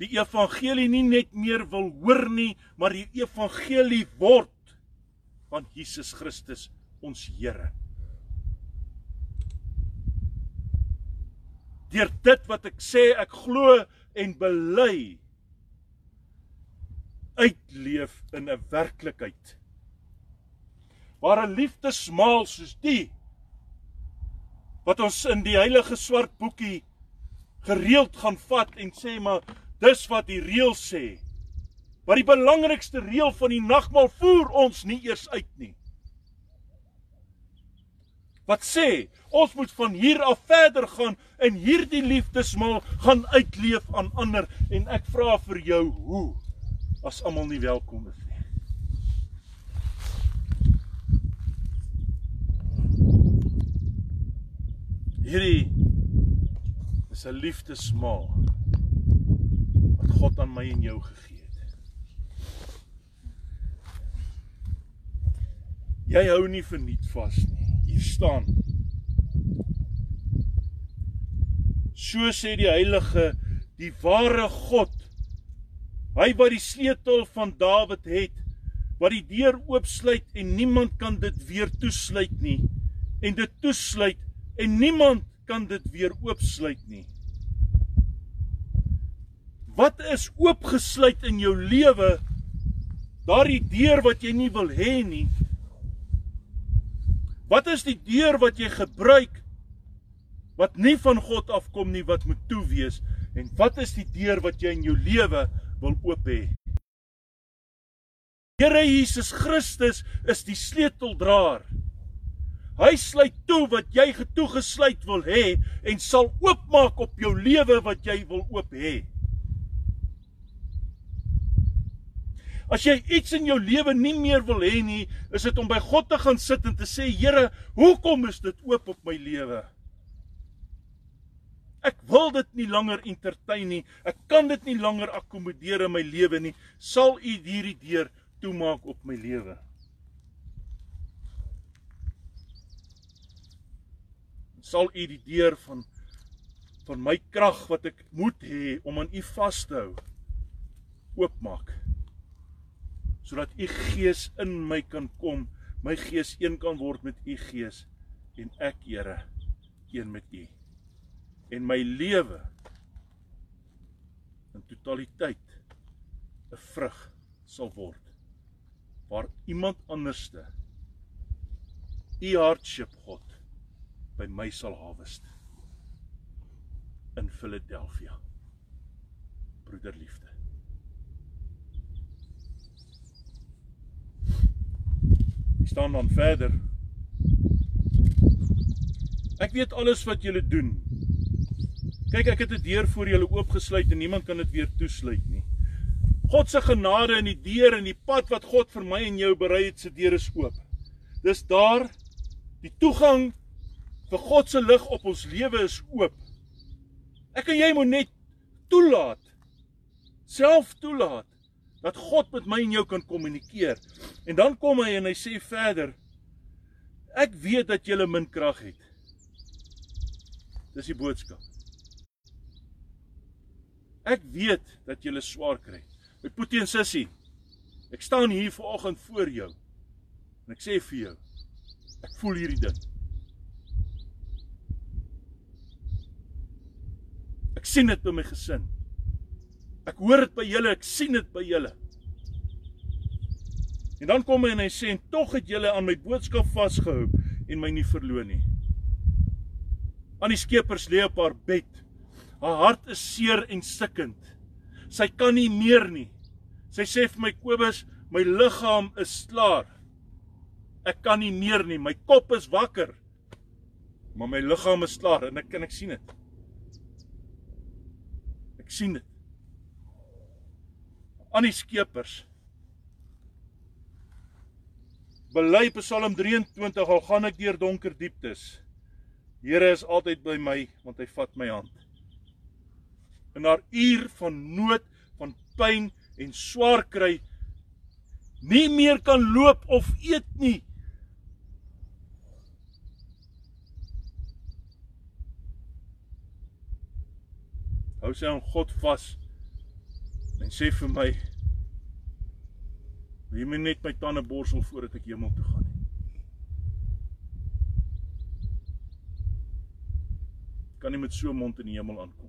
Die 0.00 0.14
evangelie 0.16 0.86
nie 0.88 1.04
net 1.04 1.34
meer 1.36 1.66
wil 1.70 1.90
hoor 2.00 2.24
nie 2.32 2.54
maar 2.80 2.96
die 2.96 3.06
evangelie 3.20 4.06
word 4.18 4.50
van 5.52 5.68
Jesus 5.76 6.14
Christus 6.16 6.70
ons 7.04 7.28
Here 7.36 7.68
deur 11.94 12.10
dit 12.26 12.48
wat 12.50 12.66
ek 12.70 12.80
sê 12.82 13.10
ek 13.24 13.34
glo 13.44 13.84
en 14.14 14.38
bely 14.38 15.18
uitleef 17.38 18.22
in 18.32 18.50
'n 18.50 18.64
werklikheid 18.70 19.56
waar 21.22 21.46
'n 21.46 21.54
liefdesmaal 21.58 22.46
soos 22.46 22.74
die 22.84 23.10
wat 24.84 25.00
ons 25.00 25.24
in 25.24 25.42
die 25.46 25.56
heilige 25.56 25.96
swart 25.96 26.32
boekie 26.38 26.84
gereeld 27.64 28.16
gaan 28.20 28.36
vat 28.48 28.74
en 28.76 28.90
sê 28.92 29.16
maar 29.20 29.40
dis 29.80 30.04
wat 30.12 30.28
die 30.28 30.40
reël 30.44 30.74
sê. 30.76 31.18
Maar 32.04 32.20
die 32.20 32.28
belangrikste 32.28 33.00
reël 33.00 33.32
van 33.32 33.54
die 33.54 33.62
nagmaal 33.64 34.10
voer 34.20 34.50
ons 34.64 34.84
nie 34.84 35.00
eers 35.06 35.24
uit 35.32 35.48
nie. 35.60 35.72
Wat 38.44 38.60
sê 38.60 39.08
ons 39.32 39.54
moet 39.56 39.72
van 39.72 39.96
hier 39.96 40.20
af 40.22 40.42
verder 40.50 40.86
gaan 40.88 41.16
en 41.44 41.58
hierdie 41.60 42.02
liefdesmaal 42.02 42.80
gaan 43.04 43.26
uitleef 43.26 43.84
aan 43.92 44.10
ander 44.14 44.48
en 44.70 44.88
ek 44.96 45.04
vra 45.12 45.36
vir 45.44 45.60
jou 45.66 45.84
hoe 46.06 46.26
as 47.04 47.20
almal 47.28 47.46
nie 47.50 47.60
welkom 47.60 48.06
is 48.08 48.20
nie. 48.24 48.42
Hierdie 55.28 55.68
is 57.12 57.26
'n 57.26 57.36
liefdesmaal 57.44 58.28
wat 59.98 60.10
God 60.18 60.38
aan 60.38 60.52
my 60.54 60.68
en 60.70 60.82
jou 60.82 61.00
gegee 61.00 61.44
het. 61.44 61.76
Jy 66.06 66.26
hou 66.28 66.48
nie 66.48 66.64
verniet 66.64 67.06
vas 67.12 67.36
nie. 67.36 67.68
Hier 67.84 68.00
staan 68.00 68.63
So 72.14 72.30
sê 72.30 72.52
die 72.54 72.68
heilige, 72.70 73.32
die 73.74 73.90
ware 73.98 74.44
God. 74.46 74.92
Hy 76.14 76.28
wat 76.38 76.52
die 76.54 76.60
sleutel 76.62 77.24
van 77.34 77.50
Dawid 77.58 78.06
het, 78.06 78.36
wat 79.00 79.10
die 79.10 79.24
deur 79.26 79.58
oopsluit 79.66 80.38
en 80.38 80.52
niemand 80.54 80.94
kan 81.00 81.16
dit 81.18 81.40
weer 81.48 81.72
toesluit 81.82 82.36
nie 82.38 82.60
en 83.24 83.34
dit 83.34 83.50
toesluit 83.64 84.20
en 84.62 84.78
niemand 84.78 85.24
kan 85.50 85.66
dit 85.66 85.82
weer 85.90 86.14
oopsluit 86.22 86.78
nie. 86.86 87.02
Wat 89.74 89.98
is 90.14 90.28
oopgesluit 90.38 91.26
in 91.26 91.42
jou 91.42 91.56
lewe? 91.58 92.14
Daardie 93.26 93.62
deur 93.74 94.04
wat 94.06 94.22
jy 94.22 94.36
nie 94.38 94.52
wil 94.54 94.70
hê 94.70 95.00
nie. 95.02 95.26
Wat 97.50 97.66
is 97.74 97.82
die 97.82 97.98
deur 98.06 98.38
wat 98.38 98.62
jy 98.62 98.70
gebruik 98.70 99.42
wat 100.60 100.76
nie 100.78 100.96
van 101.00 101.20
God 101.22 101.50
afkom 101.50 101.92
nie 101.94 102.04
wat 102.06 102.26
moet 102.28 102.40
toe 102.50 102.62
wees 102.70 103.00
en 103.34 103.48
wat 103.58 103.78
is 103.82 103.94
die 103.96 104.06
deur 104.14 104.42
wat 104.44 104.62
jy 104.62 104.74
in 104.76 104.84
jou 104.86 104.96
lewe 104.96 105.46
wil 105.82 105.96
oop 106.06 106.28
hê? 106.30 106.42
Here 108.62 108.84
Jesus 108.86 109.32
Christus 109.34 110.04
is 110.30 110.44
die 110.46 110.54
sleuteldraer. 110.54 111.64
Hy 112.78 112.92
sluit 112.98 113.34
toe 113.50 113.64
wat 113.70 113.90
jy 113.94 114.12
getoegesluit 114.14 115.02
wil 115.06 115.24
hê 115.26 115.56
en 115.86 115.98
sal 116.02 116.30
oopmaak 116.42 117.02
op 117.02 117.18
jou 117.18 117.34
lewe 117.34 117.80
wat 117.86 118.06
jy 118.06 118.20
wil 118.30 118.46
oop 118.54 118.70
hê. 118.74 119.00
As 122.70 122.86
jy 122.86 122.96
iets 123.12 123.34
in 123.36 123.50
jou 123.50 123.58
lewe 123.60 123.92
nie 123.94 124.14
meer 124.18 124.42
wil 124.46 124.62
hê 124.64 124.80
nie, 124.86 125.04
is 125.34 125.44
dit 125.46 125.58
om 125.60 125.66
by 125.70 125.78
God 125.82 126.08
te 126.10 126.18
gaan 126.22 126.38
sit 126.40 126.64
en 126.66 126.74
te 126.78 126.86
sê, 126.88 127.10
Here, 127.10 127.50
hoekom 127.76 128.26
is 128.30 128.40
dit 128.42 128.56
oop 128.66 128.94
op 128.94 128.98
my 129.06 129.18
lewe? 129.18 129.64
Ek 131.84 131.98
wil 132.08 132.30
dit 132.32 132.48
nie 132.56 132.66
langer 132.70 133.02
entertain 133.04 133.68
nie. 133.68 133.82
Ek 134.08 134.16
kan 134.32 134.48
dit 134.48 134.62
nie 134.70 134.78
langer 134.80 135.10
akkommodeer 135.18 135.84
in 135.84 135.92
my 135.92 136.00
lewe 136.04 136.40
nie. 136.40 136.54
Sal 136.80 137.18
U 137.18 137.34
hierdie 137.44 137.76
deur 137.82 138.08
toemaak 138.40 138.86
op 138.88 139.00
my 139.04 139.16
lewe? 139.20 139.58
Sal 144.64 144.88
U 144.88 145.06
die 145.12 145.20
deur 145.26 145.58
van 145.66 145.84
van 146.84 147.00
my 147.00 147.14
krag 147.32 147.62
wat 147.70 147.86
ek 147.88 148.02
moet 148.12 148.42
hê 148.44 148.74
om 148.84 148.98
aan 149.00 149.08
U 149.08 149.20
vas 149.30 149.62
te 149.68 149.78
hou 149.78 149.92
oopmaak? 151.16 151.70
Sodat 153.24 153.54
U 153.56 153.68
Gees 153.70 154.26
in 154.44 154.52
my 154.68 154.82
kan 154.84 155.08
kom, 155.22 155.46
my 155.84 155.96
gees 155.96 156.34
een 156.44 156.58
kan 156.60 156.76
word 156.80 157.06
met 157.08 157.24
U 157.24 157.38
Gees 157.46 157.86
en 158.36 158.52
ek, 158.60 158.76
Here, 158.84 159.22
een 159.96 160.12
met 160.12 160.28
U 160.36 160.44
en 161.50 161.66
my 161.66 161.82
lewe 161.82 162.40
in 164.54 164.62
totaliteit 164.70 165.58
'n 166.52 166.62
vrug 166.72 166.98
sal 167.44 167.72
word 167.74 168.12
waar 169.08 169.28
iemand 169.44 169.78
anderste 169.86 170.46
u 172.20 172.36
hartship 172.36 172.92
God 173.04 173.38
by 174.16 174.26
my 174.26 174.50
sal 174.50 174.74
hawest 174.74 175.34
in 177.16 177.28
Philadelphia. 177.30 178.12
Broederliefde. 179.64 180.28
Ek 185.60 185.68
staan 185.70 185.92
dan 185.92 186.08
verder. 186.08 186.52
Ek 189.38 189.54
weet 189.54 189.72
alles 189.72 190.04
wat 190.08 190.22
julle 190.22 190.42
doen 190.42 190.74
Kyk, 192.14 192.28
ek 192.30 192.42
het 192.44 192.52
'n 192.54 192.62
deur 192.62 192.86
voor 192.86 193.08
julle 193.08 193.26
oopgesluit 193.26 193.90
en 193.90 193.98
niemand 193.98 194.24
kan 194.24 194.36
dit 194.36 194.50
weer 194.50 194.68
toesluit 194.78 195.24
nie. 195.26 195.42
God 196.30 196.50
se 196.50 196.60
genade 196.60 197.16
in 197.18 197.24
die 197.24 197.40
deur 197.42 197.74
en 197.74 197.84
die 197.84 197.98
pad 198.06 198.28
wat 198.30 198.44
God 198.44 198.70
vir 198.70 198.84
my 198.84 199.00
en 199.02 199.18
jou 199.18 199.34
berei 199.34 199.64
het, 199.64 199.80
se 199.80 199.90
deur 199.90 200.12
is 200.12 200.30
oop. 200.34 200.54
Dis 201.24 201.42
daar 201.42 201.90
die 202.62 202.70
toegang 202.78 203.32
vir 204.10 204.18
God 204.18 204.48
se 204.48 204.60
lig 204.62 204.86
op 204.86 205.04
ons 205.04 205.24
lewe 205.26 205.64
is 205.64 205.82
oop. 205.90 206.14
Ek 207.34 207.48
en 207.48 207.58
jy 207.58 207.72
moet 207.74 207.88
net 207.88 208.12
toelaat 208.70 209.18
self 210.26 210.74
toelaat 210.74 211.26
dat 211.82 211.96
God 211.96 212.30
met 212.32 212.46
my 212.46 212.60
en 212.62 212.72
jou 212.72 212.84
kan 212.86 213.02
kommunikeer. 213.02 213.78
En 214.26 214.36
dan 214.36 214.56
kom 214.56 214.78
hy 214.78 214.94
en 215.00 215.04
hy 215.04 215.14
sê 215.14 215.40
verder 215.40 215.96
ek 217.16 217.34
weet 217.34 217.66
dat 217.66 217.86
jy 217.86 218.06
min 218.06 218.30
krag 218.30 218.62
het. 218.62 218.78
Dis 220.74 220.86
die 220.86 220.94
boodskap. 220.94 221.53
Ek 224.04 224.24
weet 224.32 224.64
dat 224.84 225.04
jy 225.04 225.16
swaar 225.24 225.58
kry. 225.58 225.80
My 226.22 226.30
Boetie 226.36 226.60
en 226.60 226.68
sussie, 226.68 227.06
ek 227.92 228.04
staan 228.04 228.32
hier 228.32 228.52
vanoggend 228.52 229.00
voor 229.06 229.30
jou. 229.32 229.50
En 230.44 230.52
ek 230.52 230.60
sê 230.64 230.76
vir 230.90 230.98
jou, 230.98 231.14
ek 232.04 232.18
voel 232.20 232.40
hierdie 232.42 232.60
ding. 232.66 232.80
Ek 237.56 237.68
sien 237.68 237.88
dit 237.88 238.02
by 238.04 238.12
my 238.12 238.24
gesin. 238.28 238.66
Ek 239.88 240.00
hoor 240.00 240.24
dit 240.24 240.36
by 240.36 240.44
julle, 240.48 240.72
ek 240.76 240.84
sien 240.84 241.16
dit 241.16 241.32
by 241.32 241.44
julle. 241.44 241.72
En 244.02 244.10
dan 244.10 244.24
kom 244.26 244.44
hy 244.44 244.52
en 244.52 244.60
hy 244.60 244.68
sê 244.72 244.90
en 244.92 245.00
tog 245.12 245.32
het 245.32 245.48
julle 245.48 245.70
aan 245.72 245.86
my 245.86 245.94
boodskap 246.04 246.48
vasgehou 246.52 247.06
en 247.48 247.60
my 247.60 247.70
nie 247.72 247.86
verloon 247.88 248.28
nie. 248.34 248.42
Aan 250.20 250.32
die 250.32 250.40
skepers 250.40 250.90
lê 250.92 251.00
op 251.06 251.16
haar 251.20 251.36
bed 251.48 251.83
Haar 252.44 252.58
hart 252.60 252.90
is 252.92 253.00
seer 253.00 253.46
en 253.48 253.62
stikkend. 253.64 254.32
Sy 254.92 255.06
kan 255.16 255.32
nie 255.32 255.48
meer 255.48 255.86
nie. 255.88 256.10
Sy 256.74 256.84
sê 256.84 257.06
vir 257.08 257.22
my 257.24 257.30
Kobus, 257.40 257.86
my 258.12 258.20
liggaam 258.20 258.90
is 259.00 259.14
klaar. 259.30 259.64
Ek 260.84 260.98
kan 261.06 261.22
nie 261.22 261.32
meer 261.32 261.64
nie. 261.64 261.78
My 261.80 261.94
kop 262.04 262.34
is 262.36 262.50
wakker. 262.52 262.92
Maar 264.14 264.28
my 264.28 264.42
liggaam 264.44 264.84
is 264.84 264.98
klaar 265.00 265.24
en 265.30 265.40
ek 265.40 265.48
kan 265.54 265.64
ek 265.64 265.72
sien 265.72 265.94
dit. 265.94 266.12
Ek 268.60 268.68
sien 268.68 268.98
dit. 268.98 269.06
Aan 271.32 271.48
die 271.48 271.54
skepers. 271.56 272.18
Bely 275.34 275.70
Psalm 275.80 276.12
23 276.14 276.84
al 276.84 277.02
gaan 277.08 277.30
ek 277.30 277.40
deur 277.40 277.56
donker 277.58 277.96
dieptes. 277.96 278.44
Here 279.40 279.72
is 279.72 279.82
altyd 279.82 280.20
by 280.28 280.36
my 280.36 280.58
want 280.84 281.00
hy 281.00 281.08
vat 281.16 281.40
my 281.40 281.48
hand 281.48 281.83
in 283.34 283.44
haar 283.44 283.62
uur 283.70 284.08
van 284.18 284.40
nood, 284.54 284.84
van 285.18 285.34
pyn 285.56 285.90
en 286.18 286.32
swaar 286.32 286.84
kry 286.90 287.18
nie 288.44 288.68
meer 288.68 289.00
kan 289.00 289.22
loop 289.32 289.64
of 289.72 289.88
eet 290.04 290.26
nie. 290.38 290.58
Hou 298.04 298.12
sy 298.12 298.28
aan 298.28 298.42
God 298.52 298.72
vas 298.82 299.14
en 300.44 300.50
sê 300.52 300.68
vir 300.80 300.92
my 300.92 301.08
Wie 303.34 303.46
moet 303.50 303.64
net 303.64 303.80
my 303.82 303.90
tande 303.98 304.22
borsel 304.22 304.60
voordat 304.62 304.92
ek 304.94 305.08
hemel 305.10 305.32
toe 305.34 305.44
gaan. 305.48 305.64
Kan 310.78 310.94
nie 310.94 311.00
met 311.02 311.16
so 311.16 311.32
'n 311.32 311.40
mond 311.40 311.58
in 311.58 311.66
die 311.66 311.74
hemel 311.74 311.98
aankom. 312.04 312.23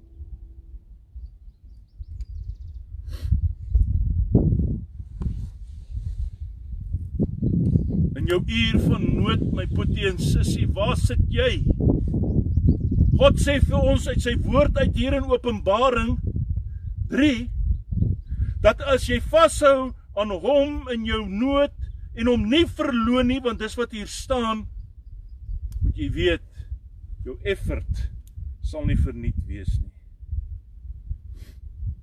In 8.25 8.31
jou 8.31 8.43
uur 8.49 8.79
van 8.81 9.03
nood, 9.13 9.41
my 9.53 9.67
boetie 9.69 10.07
en 10.09 10.15
sussie, 10.17 10.63
waar 10.73 10.95
sit 10.97 11.19
jy? 11.29 11.59
God 13.19 13.37
sê 13.37 13.59
vir 13.61 13.75
ons 13.77 14.07
uit 14.09 14.23
sy 14.23 14.33
woord 14.41 14.79
uit 14.81 14.95
hier 14.97 15.13
in 15.13 15.27
Openbaring 15.29 16.15
3 17.11 17.45
dat 18.65 18.81
as 18.89 19.05
jy 19.05 19.19
vashou 19.29 19.91
aan 20.17 20.33
hom 20.41 20.89
in 20.95 21.05
jou 21.05 21.19
nood 21.29 21.69
en 22.17 22.31
hom 22.31 22.49
nie 22.49 22.63
verloon 22.65 23.29
nie, 23.29 23.37
want 23.45 23.61
dis 23.61 23.77
wat 23.77 23.93
hier 23.93 24.09
staan, 24.09 24.65
moet 25.83 26.01
jy 26.01 26.09
weet 26.17 26.65
jou 27.29 27.37
effort 27.45 28.07
sal 28.65 28.89
nie 28.89 28.97
verniet 28.97 29.37
wees 29.45 29.69
nie. 29.77 29.93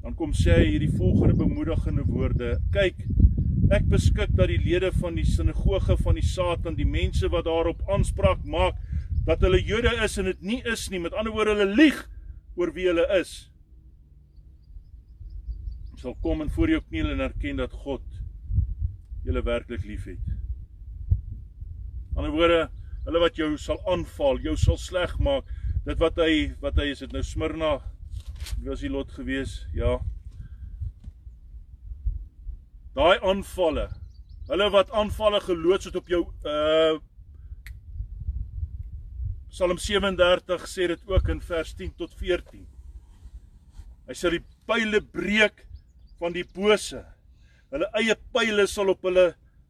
Dan 0.06 0.14
kom 0.14 0.30
sê 0.30 0.60
hy 0.60 0.70
hierdie 0.76 0.94
volgende 0.94 1.34
bemoedigende 1.42 2.06
woorde: 2.06 2.54
Kyk, 2.70 3.08
Ek 3.70 3.86
beskik 3.90 4.32
dat 4.36 4.50
die 4.50 4.58
lede 4.58 4.90
van 4.96 5.14
die 5.14 5.26
sinagoge 5.28 5.96
van 6.00 6.18
die 6.18 6.26
Satan, 6.26 6.74
die 6.74 6.88
mense 6.88 7.28
wat 7.30 7.46
daarop 7.46 7.82
aanspraak 7.90 8.42
maak 8.44 8.80
dat 9.26 9.44
hulle 9.46 9.60
Jode 9.62 9.92
is 10.02 10.18
en 10.18 10.26
dit 10.32 10.42
nie 10.42 10.60
is 10.66 10.88
nie, 10.90 10.98
met 10.98 11.14
ander 11.14 11.32
woorde 11.34 11.54
hulle 11.54 11.76
lieg 11.78 12.00
oor 12.58 12.72
wie 12.74 12.88
hulle 12.90 13.06
is. 13.20 13.52
sal 16.02 16.16
kom 16.18 16.40
en 16.42 16.50
voor 16.50 16.70
jou 16.72 16.80
kniel 16.88 17.12
en 17.12 17.20
erken 17.22 17.60
dat 17.60 17.74
God 17.84 18.02
julle 19.22 19.42
werklik 19.46 19.84
liefhet. 19.86 20.22
Aan 22.16 22.26
die 22.26 22.32
woorde, 22.34 22.64
hulle 23.06 23.20
wat 23.22 23.38
jou 23.38 23.52
sal 23.60 23.78
aanval, 23.86 24.40
jou 24.42 24.56
sal 24.58 24.80
sleg 24.82 25.14
maak. 25.22 25.46
Dit 25.86 26.02
wat 26.02 26.18
hy 26.18 26.56
wat 26.62 26.80
hy 26.82 26.88
is 26.90 27.04
dit 27.04 27.14
nou 27.14 27.22
Smyrna 27.26 27.76
wie 28.58 28.70
was 28.70 28.82
die 28.82 28.90
lot 28.90 29.10
gewees? 29.14 29.60
Ja. 29.74 30.00
Daai 32.92 33.16
aanvalle. 33.24 33.86
Hulle 34.50 34.66
wat 34.74 34.90
aanvalle 34.92 35.40
geloods 35.40 35.88
het 35.88 35.96
op 35.96 36.10
jou 36.12 36.26
uh 36.44 37.00
Psalm 39.52 39.76
37 39.76 40.62
sê 40.64 40.86
dit 40.88 41.02
ook 41.08 41.26
in 41.28 41.40
vers 41.44 41.74
10 41.76 41.90
tot 42.00 42.12
14. 42.16 42.62
Hy 44.08 44.14
sê 44.16 44.30
die 44.32 44.40
pile 44.68 45.02
breek 45.12 45.66
van 46.20 46.32
die 46.32 46.46
bose. 46.56 47.02
Hulle 47.72 47.90
eie 48.00 48.16
pile 48.32 48.64
sal 48.68 48.94
op 48.94 49.04
hulle 49.04 49.26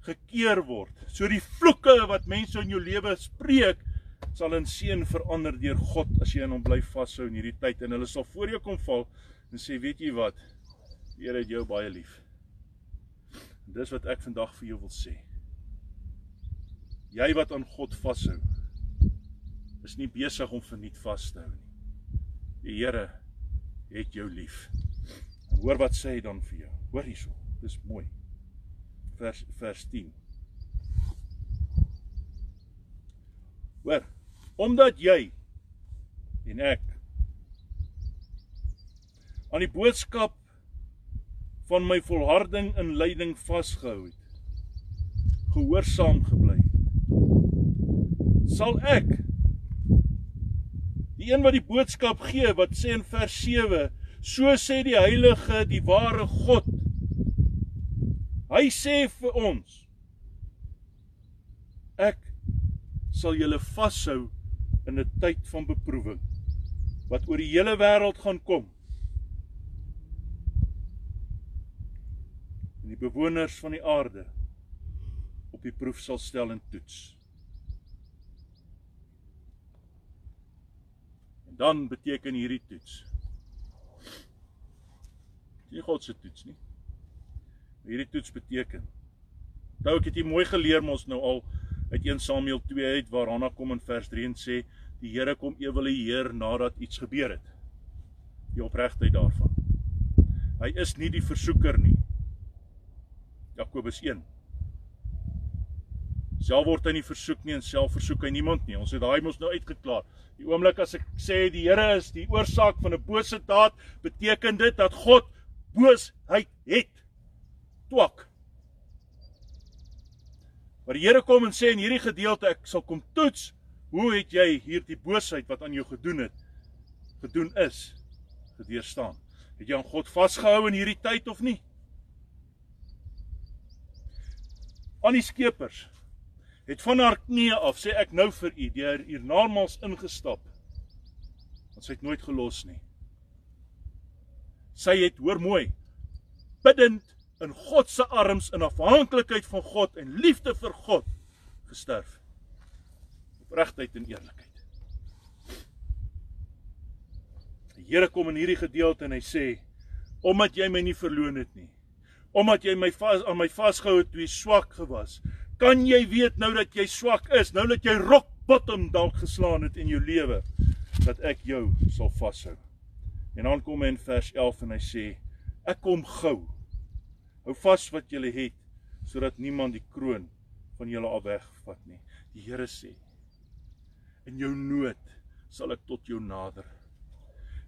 gekeer 0.07 0.63
word. 0.69 0.95
So 1.11 1.27
die 1.31 1.43
vloeke 1.59 1.97
wat 2.11 2.31
mense 2.31 2.63
in 2.63 2.71
jou 2.75 2.83
lewe 2.83 3.17
spreek 3.19 3.83
sal 4.39 4.55
in 4.59 4.71
seën 4.71 5.03
verander 5.11 5.59
deur 5.59 5.83
God 5.95 6.15
as 6.23 6.31
jy 6.35 6.47
aan 6.47 6.55
hom 6.55 6.63
bly 6.63 6.79
vashou 6.95 7.27
in 7.27 7.39
hierdie 7.39 7.59
tyd 7.59 7.83
en 7.83 7.99
hulle 7.99 8.07
sal 8.11 8.27
voor 8.35 8.55
jou 8.55 8.63
kom 8.63 8.79
val 8.87 9.07
en 9.51 9.63
sê 9.63 9.83
weet 9.83 10.03
jy 10.03 10.15
wat? 10.15 10.39
Die 11.17 11.27
Here 11.27 11.43
het 11.43 11.51
jou 11.51 11.67
baie 11.67 11.91
lief. 11.91 12.22
En 13.73 13.79
dis 13.81 13.91
wat 13.95 14.05
ek 14.13 14.21
vandag 14.21 14.51
vir 14.59 14.67
jou 14.69 14.77
wil 14.83 14.91
sê. 14.93 15.15
Jy 17.17 17.31
wat 17.39 17.55
aan 17.57 17.65
God 17.73 17.95
vashou 18.03 18.37
is 19.89 19.95
nie 19.97 20.11
besig 20.13 20.53
om 20.53 20.61
verniet 20.61 20.99
vas 21.01 21.31
te 21.33 21.41
hou 21.41 21.49
nie. 21.49 22.21
Die 22.67 22.75
Here 22.83 23.07
het 23.95 24.13
jou 24.13 24.27
lief. 24.29 24.67
En 25.55 25.63
hoor 25.65 25.81
wat 25.81 25.97
sê 25.97 26.19
hy 26.19 26.21
dan 26.21 26.43
vir 26.51 26.67
jou. 26.67 26.75
Hoor 26.93 27.09
hierso. 27.09 27.33
Dis 27.65 27.79
mooi. 27.89 28.05
Vers 29.17 29.41
vers 29.57 29.87
10. 29.89 30.13
Hoor, 33.89 34.05
omdat 34.61 35.01
jy 35.01 35.33
en 36.53 36.61
ek 36.77 36.85
aan 39.49 39.65
die 39.65 39.73
boodskap 39.73 40.37
van 41.73 41.89
my 41.89 41.99
volharding 42.05 42.71
in 42.81 42.93
lyding 43.01 43.33
vasgehou 43.49 44.05
het, 44.05 44.41
gehoorsaam 45.57 46.21
gebly 46.29 46.59
het, 46.61 46.73
sal 48.59 48.77
ek 48.95 49.09
die 51.17 51.31
een 51.31 51.45
wat 51.47 51.57
die 51.57 51.65
boodskap 51.65 52.21
gee 52.29 52.53
wat 52.59 52.77
sê 52.77 52.93
in 52.99 53.07
vers 53.15 53.37
7 53.45 53.87
so 54.35 54.53
sê 54.61 54.83
die 54.87 54.99
heilige 54.99 55.63
die 55.71 55.81
ware 55.89 56.27
God 56.29 56.69
hy 58.53 58.67
sê 58.83 58.99
vir 59.21 59.41
ons 59.41 59.81
ek 62.11 62.21
sal 63.23 63.39
julle 63.39 63.61
vashou 63.73 64.21
in 64.87 64.99
'n 64.99 65.11
tyd 65.23 65.41
van 65.55 65.67
beproewing 65.73 66.21
wat 67.13 67.29
oor 67.29 67.41
die 67.43 67.51
hele 67.53 67.75
wêreld 67.77 68.19
gaan 68.25 68.39
kom. 68.41 68.65
En 72.93 72.99
die 72.99 73.09
bewoners 73.09 73.55
van 73.65 73.73
die 73.73 73.81
aarde 73.81 74.27
op 75.57 75.63
die 75.65 75.73
proef 75.73 76.01
sal 76.05 76.19
stel 76.21 76.53
en 76.53 76.61
toets. 76.69 77.17
En 81.49 81.57
dan 81.57 81.87
beteken 81.89 82.37
hierdie 82.37 82.61
toets 82.69 82.99
nie 85.73 85.81
God 85.85 86.05
se 86.05 86.13
toets 86.21 86.45
nie. 86.45 86.57
Hierdie 87.89 88.09
toets 88.13 88.33
beteken. 88.35 88.85
Nou 89.83 89.97
ek 89.99 90.11
het 90.11 90.21
hier 90.21 90.29
mooi 90.29 90.45
geleer 90.45 90.85
mos 90.85 91.07
nou 91.09 91.21
al 91.25 91.41
uit 91.95 92.05
1 92.05 92.21
Samuel 92.21 92.61
2 92.69 92.99
uit 92.99 93.09
waar 93.13 93.33
Hanna 93.33 93.49
kom 93.57 93.73
in 93.73 93.81
vers 93.81 94.13
3 94.13 94.29
en 94.29 94.37
sê 94.37 94.61
die 95.01 95.15
Here 95.17 95.35
kom 95.41 95.57
evalueer 95.61 96.31
nadat 96.37 96.77
iets 96.77 97.01
gebeur 97.01 97.39
het. 97.39 97.49
Die 98.53 98.65
opregtheid 98.65 99.17
daarvan. 99.17 99.57
Hy 100.61 100.71
is 100.85 100.95
nie 101.01 101.09
die 101.11 101.25
versoeker 101.25 101.81
nie. 101.81 101.97
Jakobus 103.59 104.01
1. 104.03 104.23
Self 106.43 106.67
word 106.67 106.87
hy 106.89 106.97
nie 106.97 107.05
versoek 107.07 107.45
nie 107.47 107.55
en 107.55 107.63
self 107.63 107.95
versoek 107.95 108.25
hy 108.27 108.33
niemand 108.35 108.67
nie. 108.67 108.79
Ons 108.79 108.95
het 108.97 109.03
daai 109.05 109.21
mos 109.23 109.39
nou 109.39 109.53
uitgeklaar. 109.53 110.03
Die 110.41 110.49
oomblik 110.49 110.81
as 110.83 110.97
ek 110.99 111.05
sê 111.21 111.45
die 111.55 111.69
Here 111.69 111.93
is 111.99 112.11
die 112.15 112.27
oorsaak 112.33 112.81
van 112.83 112.95
'n 112.95 113.05
bose 113.07 113.39
daad, 113.47 113.73
beteken 114.03 114.59
dit 114.59 114.77
dat 114.77 114.95
God 115.05 115.29
boosheid 115.75 116.51
het. 116.67 116.91
Twak. 117.89 118.27
Maar 120.87 120.95
die 120.99 121.07
Here 121.07 121.23
kom 121.23 121.47
en 121.47 121.53
sê 121.53 121.71
in 121.73 121.79
hierdie 121.79 122.03
gedeelte 122.03 122.49
ek 122.49 122.67
sal 122.67 122.83
kom 122.83 123.03
toets 123.15 123.53
hoe 123.93 124.17
het 124.17 124.33
jy 124.33 124.59
hierdie 124.65 124.97
boosheid 124.97 125.47
wat 125.49 125.63
aan 125.63 125.75
jou 125.75 125.85
gedoen 125.85 126.19
het 126.27 126.33
gedoen 127.23 127.53
is 127.55 127.95
gedeurstaan. 128.57 129.15
Het 129.59 129.69
jy 129.69 129.77
aan 129.77 129.87
God 129.87 130.09
vasgehou 130.11 130.67
in 130.67 130.75
hierdie 130.75 130.99
tyd 130.99 131.29
of 131.29 131.41
nie? 131.41 131.61
Aan 135.03 135.17
die 135.19 135.25
skepers 135.25 135.87
het 136.69 136.83
van 136.83 137.03
haar 137.03 137.19
knieë 137.27 137.59
af 137.59 137.79
sê 137.83 137.95
ek 137.99 138.13
nou 138.15 138.29
vir 138.39 138.53
u 138.55 138.69
deur 138.77 139.05
hier 139.09 139.23
normals 139.27 139.79
ingestap. 139.83 140.41
Want 141.75 141.85
sy 141.85 141.97
het 141.97 142.05
nooit 142.07 142.23
gelos 142.23 142.63
nie. 142.69 142.79
Sy 144.79 144.95
het 145.03 145.19
hoor 145.19 145.43
mooi 145.43 145.73
bidend 146.63 147.03
in 147.43 147.55
God 147.55 147.91
se 147.91 148.07
arms 148.07 148.53
in 148.55 148.63
afhanklikheid 148.63 149.47
van 149.51 149.65
God 149.67 149.99
en 149.99 150.15
liefde 150.23 150.55
vir 150.55 150.75
God 150.87 151.09
gesterf. 151.71 152.19
Opregtheid 153.49 153.97
en 153.99 154.07
eerlikheid. 154.07 154.49
Die 157.77 157.89
Here 157.91 158.09
kom 158.09 158.31
in 158.31 158.39
hierdie 158.39 158.61
gedeelte 158.61 159.09
en 159.09 159.17
hy 159.17 159.21
sê: 159.27 159.59
"Omdat 160.23 160.57
jy 160.57 160.69
my 160.71 160.81
nie 160.81 160.95
verloon 160.95 161.37
het 161.37 161.51
nie, 161.57 161.72
omdat 162.33 162.65
jy 162.65 162.75
my 162.79 162.91
vas 162.97 163.25
aan 163.29 163.39
my 163.41 163.49
vasgehou 163.53 163.99
het 164.01 164.11
toe 164.13 164.25
jy 164.25 164.31
swak 164.33 164.73
gewas, 164.79 165.21
kan 165.61 165.85
jy 165.87 166.03
weet 166.11 166.39
nou 166.41 166.53
dat 166.57 166.75
jy 166.75 166.87
swak 166.91 167.29
is, 167.39 167.53
nou 167.55 167.67
dat 167.71 167.85
jy 167.85 167.95
rock 168.01 168.29
bottom 168.49 168.89
dalk 168.95 169.21
geslaan 169.23 169.63
het 169.69 169.77
in 169.77 169.93
jou 169.93 170.01
lewe, 170.03 170.41
dat 171.05 171.21
ek 171.21 171.45
jou 171.47 171.69
sal 171.91 172.11
vashou." 172.19 172.57
En 173.37 173.45
dan 173.49 173.63
kom 173.65 173.83
hy 173.83 173.93
in 173.95 174.01
vers 174.01 174.33
11 174.35 174.63
en 174.63 174.75
hy 174.75 174.81
sê: 174.83 175.05
"Ek 175.65 175.81
kom 175.81 176.05
gou." 176.05 176.49
Hou 177.45 177.55
vas 177.55 177.89
wat 177.91 178.13
jy 178.13 178.31
het 178.31 178.59
sodat 179.11 179.39
niemand 179.39 179.75
die 179.75 179.85
kroon 179.95 180.29
van 180.79 180.91
julle 180.91 181.09
af 181.09 181.25
wegvat 181.25 181.81
nie. 181.87 181.99
Die 182.35 182.45
Here 182.47 182.67
sê: 182.67 182.95
In 184.27 184.39
jou 184.39 184.55
nood 184.55 185.17
sal 185.51 185.73
ek 185.73 185.83
tot 185.87 186.07
jou 186.07 186.21
nader. 186.21 186.65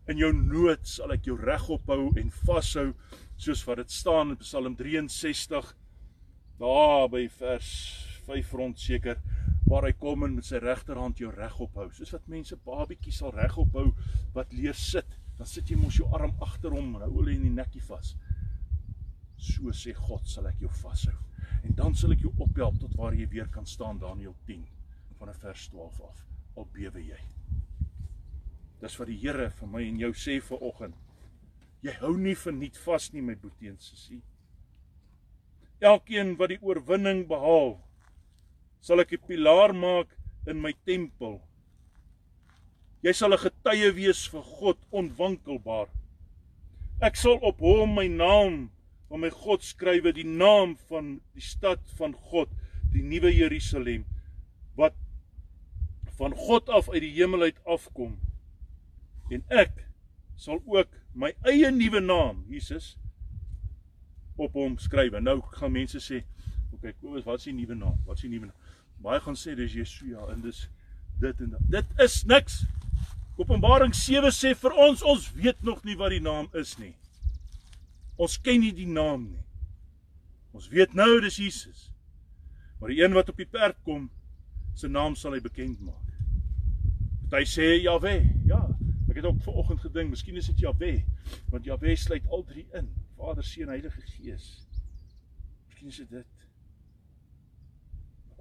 In 0.06 0.18
jou 0.20 0.32
nood 0.32 0.86
sal 0.86 1.12
ek 1.12 1.26
jou 1.26 1.36
regop 1.40 1.88
hou 1.90 2.12
en 2.20 2.30
vashou 2.44 2.92
soos 3.36 3.64
wat 3.66 3.82
dit 3.82 3.90
staan 3.90 4.34
in 4.34 4.40
Psalm 4.40 4.76
63 4.78 5.74
daar 6.58 7.08
by 7.10 7.26
vers 7.38 7.70
5 8.26 8.52
rond 8.52 8.78
seker 8.80 9.18
waar 9.64 9.86
hy 9.88 9.94
kom 9.96 10.24
en 10.26 10.36
met 10.36 10.46
sy 10.46 10.60
regterhand 10.60 11.20
jou 11.20 11.30
regop 11.32 11.76
hou. 11.80 11.88
Soos 11.96 12.12
wat 12.14 12.28
mense 12.30 12.56
babietjies 12.66 13.20
sal 13.22 13.32
regop 13.34 13.74
hou 13.78 13.90
wat 14.36 14.52
leer 14.52 14.76
sit, 14.76 15.08
dan 15.38 15.48
sit 15.48 15.70
jy 15.70 15.78
mos 15.80 15.98
jou 15.98 16.08
arm 16.14 16.34
agter 16.44 16.74
hom 16.74 16.94
en 16.96 17.06
hou 17.06 17.12
hulle 17.18 17.34
in 17.34 17.46
die 17.48 17.54
nekkie 17.54 17.82
vas. 17.88 18.14
So 19.40 19.72
sê 19.76 19.94
God 19.96 20.28
sal 20.30 20.48
ek 20.52 20.60
jou 20.62 20.70
vashou. 20.82 21.16
En 21.64 21.72
dan 21.76 21.96
sal 21.96 22.12
ek 22.12 22.26
jou 22.26 22.32
ophelp 22.44 22.76
tot 22.80 22.92
waar 22.98 23.16
jy 23.16 23.26
weer 23.32 23.48
kan 23.52 23.66
staan 23.66 23.98
Daniël 24.00 24.36
10 24.46 24.66
van 25.18 25.32
vers 25.40 25.68
12 25.72 26.00
af. 26.04 26.20
Al 26.60 26.68
bewe 26.76 27.00
jy. 27.02 27.20
Dis 28.82 28.98
wat 29.00 29.08
die 29.08 29.16
Here 29.16 29.48
vir 29.58 29.70
my 29.72 29.82
en 29.88 30.00
jou 30.02 30.12
sê 30.12 30.38
vir 30.44 30.64
oggend. 30.68 31.03
Jy 31.84 31.92
hou 32.00 32.14
nie 32.16 32.36
verniet 32.38 32.78
vas 32.86 33.10
nie 33.12 33.22
my 33.22 33.34
boetie 33.36 33.68
en 33.68 33.76
sussie. 33.76 34.22
Elkeen 35.84 36.32
wat 36.40 36.54
die 36.54 36.62
oorwinning 36.64 37.26
behaal, 37.28 37.74
sal 38.80 39.02
ek 39.04 39.12
'n 39.12 39.26
pilaar 39.28 39.74
maak 39.76 40.08
in 40.48 40.62
my 40.62 40.72
tempel. 40.86 41.42
Jy 43.04 43.12
sal 43.12 43.34
'n 43.34 43.44
getuie 43.44 43.90
wees 43.92 44.24
vir 44.32 44.42
God 44.42 44.78
onwankelbaar. 44.90 45.88
Ek 47.02 47.16
sal 47.16 47.36
op 47.42 47.60
hom 47.60 47.94
my 47.94 48.08
naam 48.08 48.70
van 49.10 49.20
my 49.20 49.30
God 49.30 49.62
skrywe 49.62 50.12
die 50.12 50.24
naam 50.24 50.76
van 50.88 51.20
die 51.34 51.44
stad 51.44 51.80
van 51.98 52.14
God, 52.14 52.48
die 52.92 53.02
nuwe 53.02 53.30
Jerusalem 53.34 54.06
wat 54.76 54.94
van 56.16 56.32
God 56.32 56.68
af 56.68 56.88
uit 56.88 57.02
die 57.02 57.14
hemel 57.18 57.42
uit 57.42 57.58
afkom. 57.66 58.16
En 59.30 59.44
ek 59.50 59.84
sal 60.36 60.62
ook 60.64 61.03
my 61.14 61.32
eie 61.46 61.70
nuwe 61.70 62.00
naam, 62.00 62.44
Jesus, 62.50 62.94
op 64.36 64.52
hom 64.58 64.78
skrywe. 64.78 65.20
Nou 65.22 65.40
gaan 65.54 65.72
mense 65.72 65.98
sê, 65.98 66.24
"Oké, 66.72 66.94
okay, 67.00 67.22
wat 67.22 67.38
is 67.38 67.44
die 67.44 67.52
nuwe 67.52 67.74
naam? 67.74 67.98
Wat 68.06 68.16
is 68.16 68.22
die 68.22 68.30
nuwe 68.30 68.46
naam?" 68.46 68.56
Baie 69.02 69.20
gaan 69.20 69.34
sê 69.34 69.54
dis 69.54 69.72
Yeshua 69.72 70.32
en 70.32 70.40
dis 70.40 70.68
dit 71.20 71.40
en 71.40 71.50
dat. 71.50 71.60
Dit 71.68 71.86
is 72.00 72.24
niks. 72.24 72.64
Openbaring 73.36 73.94
7 73.94 74.30
sê 74.32 74.54
vir 74.54 74.72
ons, 74.72 75.02
ons 75.02 75.32
weet 75.32 75.62
nog 75.62 75.84
nie 75.84 75.96
wat 75.96 76.10
die 76.10 76.20
naam 76.20 76.48
is 76.52 76.78
nie. 76.78 76.94
Ons 78.16 78.38
ken 78.40 78.60
nie 78.60 78.72
die 78.72 78.86
naam 78.86 79.24
nie. 79.30 79.44
Ons 80.52 80.68
weet 80.68 80.94
nou 80.94 81.20
dis 81.20 81.36
Jesus. 81.36 81.90
Maar 82.80 82.88
die 82.88 83.02
een 83.02 83.12
wat 83.12 83.28
op 83.28 83.36
die 83.36 83.46
perd 83.46 83.76
kom, 83.82 84.10
se 84.74 84.88
naam 84.88 85.14
sal 85.14 85.32
hy 85.32 85.40
bekend 85.40 85.80
maak. 85.80 86.04
Party 87.34 87.50
sê 87.50 87.82
Jahwe. 87.82 88.22
Ja, 88.46 88.60
ek 89.14 89.20
het 89.20 89.28
ook 89.30 89.42
vanoggend 89.46 89.80
gedink, 89.80 90.10
miskien 90.10 90.36
is 90.40 90.48
dit 90.50 90.64
Jahwe, 90.64 91.04
want 91.52 91.66
Jahwe 91.68 91.92
sluit 91.96 92.24
al 92.34 92.40
drie 92.48 92.64
in, 92.74 92.88
Vader, 93.14 93.46
Seun, 93.46 93.70
Heilige 93.70 94.00
Gees. 94.10 94.46
Miskien 95.68 95.92
is 95.92 96.00
dit 96.02 96.10
dit. 96.10 96.48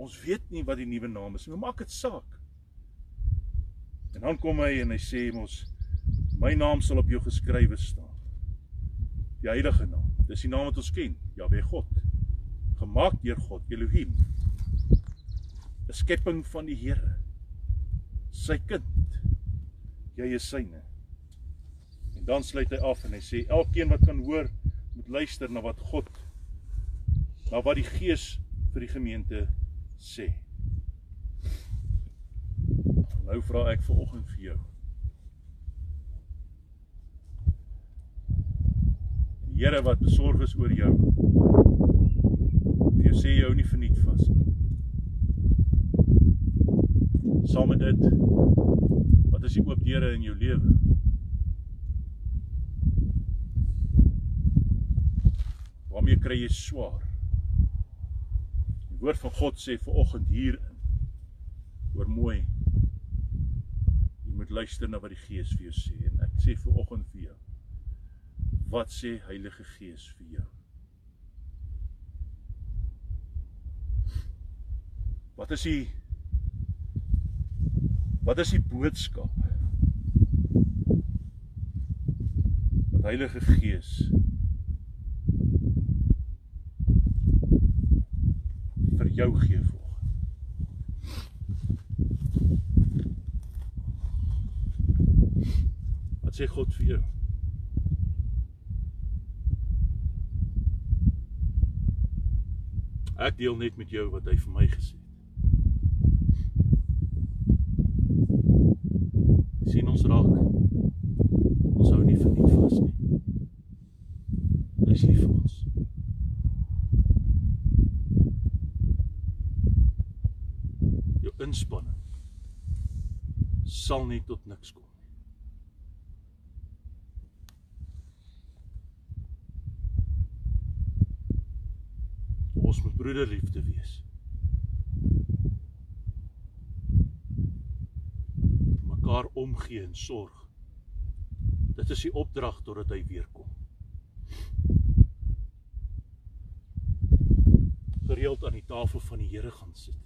Ons 0.02 0.16
weet 0.24 0.48
nie 0.50 0.64
wat 0.66 0.82
die 0.82 0.88
nuwe 0.90 1.12
naam 1.12 1.38
is 1.38 1.46
nie, 1.46 1.54
maar 1.54 1.68
maak 1.68 1.84
dit 1.84 1.94
saak. 1.94 2.40
En 4.18 4.26
dan 4.26 4.40
kom 4.42 4.64
hy 4.66 4.80
en 4.82 4.96
hy 4.96 4.98
sê 4.98 5.28
mos 5.36 5.60
my 6.42 6.56
naam 6.58 6.82
sal 6.82 7.04
op 7.04 7.14
jou 7.14 7.22
geskrywe 7.22 7.78
staan. 7.78 8.10
Die 9.44 9.52
heilige 9.52 9.86
naam. 9.86 10.10
Dis 10.26 10.48
die 10.48 10.50
naam 10.50 10.72
wat 10.72 10.82
ons 10.82 10.90
ken, 10.96 11.14
Jahwe 11.38 11.62
God. 11.70 12.02
Gemaak 12.82 13.22
deur 13.22 13.46
God, 13.46 13.70
Elohim. 13.70 14.18
'n 14.90 15.94
Skepping 15.94 16.42
van 16.50 16.66
die 16.66 16.82
Here. 16.82 17.20
Sy 18.34 18.58
kind. 18.66 19.22
Jy 20.18 20.34
is 20.38 20.46
syne. 20.50 20.84
En 22.18 22.26
dan 22.26 22.44
sluit 22.46 22.70
hy 22.70 22.80
af 22.86 23.02
en 23.08 23.16
hy 23.16 23.22
sê 23.24 23.46
elkeen 23.50 23.90
wat 23.90 24.06
kan 24.06 24.22
hoor, 24.28 24.50
moet 24.94 25.10
luister 25.10 25.50
na 25.50 25.64
wat 25.66 25.82
God 25.92 26.10
na 27.54 27.62
wat 27.62 27.78
die 27.78 27.86
Gees 27.86 28.40
vir 28.74 28.82
die 28.82 28.90
gemeente 28.90 29.44
sê. 30.02 30.32
Nou 33.28 33.40
vra 33.46 33.68
ek 33.74 33.84
ver 33.86 34.00
oggend 34.02 34.32
vir 34.34 34.48
jou. 34.48 34.56
Die 39.54 39.62
Here 39.62 39.84
wat 39.86 40.02
besorg 40.02 40.42
is 40.42 40.56
oor 40.58 40.74
jou. 40.74 40.94
Vir 42.98 43.06
jou 43.06 43.16
sê 43.22 43.36
jy 43.36 43.46
hou 43.46 43.54
nie 43.54 43.70
verniet 43.70 44.02
vas 44.02 44.26
nie. 44.26 44.50
Saam 47.54 47.70
met 47.70 47.86
dit 47.86 48.02
is 49.48 49.58
die 49.58 49.64
oop 49.66 49.82
deure 49.84 50.14
in 50.16 50.24
jou 50.24 50.36
lewe? 50.38 50.74
Waarmee 55.92 56.20
kry 56.24 56.38
jy 56.42 56.50
swaar? 56.54 57.02
Die 58.90 59.00
woord 59.02 59.20
van 59.22 59.36
God 59.40 59.60
sê 59.60 59.78
ver 59.82 60.00
oggend 60.04 60.32
hierin. 60.32 60.78
Hoor 61.94 62.10
mooi. 62.10 62.40
Jy 64.24 64.36
moet 64.38 64.54
luister 64.54 64.90
na 64.90 65.02
wat 65.04 65.14
die 65.14 65.24
Gees 65.26 65.52
vir 65.58 65.70
jou 65.70 65.76
sê 65.82 65.98
en 66.10 66.24
ek 66.28 66.40
sê 66.46 66.56
ver 66.64 66.80
oggend 66.86 67.08
vir 67.12 67.28
jou. 67.30 67.38
Wat 68.74 68.94
sê 68.94 69.18
Heilige 69.28 69.66
Gees 69.76 70.08
vir 70.18 70.38
jou? 70.40 70.48
Wat 75.38 75.52
is 75.52 75.66
die 75.66 75.82
Wat 78.24 78.38
is 78.38 78.50
die 78.50 78.62
boodskap? 78.62 79.32
Wat 82.92 83.02
Heilige 83.02 83.40
Gees 83.40 84.12
vir 88.98 89.10
jou 89.12 89.40
gee 89.40 89.60
vanoggend. 89.60 89.84
Wat 96.24 96.40
sê 96.40 96.48
God 96.48 96.74
vir 96.80 96.86
jou? 96.94 97.04
Ek 103.20 103.36
deel 103.38 103.56
net 103.60 103.76
met 103.76 103.92
jou 103.92 104.08
wat 104.16 104.32
hy 104.32 104.40
vir 104.40 104.54
my 104.62 104.68
gesê 104.72 104.96
het. 104.96 105.03
Sien 109.72 109.88
ons 109.88 110.04
raak. 110.10 110.30
Ons 111.74 111.90
hou 111.92 112.04
nie 112.04 112.18
verniet 112.20 112.52
vas 112.52 112.76
nie. 112.80 113.20
Hy 114.84 114.96
is 114.96 115.04
lief 115.08 115.22
vir 115.24 115.32
ons. 115.34 115.54
Jou 121.24 121.36
inspanning 121.48 122.00
sal 123.84 124.08
nie 124.08 124.22
tot 124.28 124.42
niks 124.48 124.74
kom. 124.76 124.90
Ons 132.64 132.80
moet 132.84 132.96
broederliefde 132.98 133.62
wees. 133.68 134.02
mekaar 139.14 139.28
omgee 139.44 139.84
en 139.84 139.96
sorg. 139.96 140.40
Dit 141.76 141.90
is 141.90 142.06
die 142.06 142.14
opdrag 142.14 142.62
totdat 142.64 142.94
hy 142.94 143.02
weer 143.10 143.28
kom. 143.36 143.50
Gereeld 148.08 148.44
aan 148.46 148.58
die 148.60 148.66
tafel 148.68 149.02
van 149.04 149.22
die 149.24 149.30
Here 149.32 149.52
gaan 149.52 149.76
sit. 149.76 150.00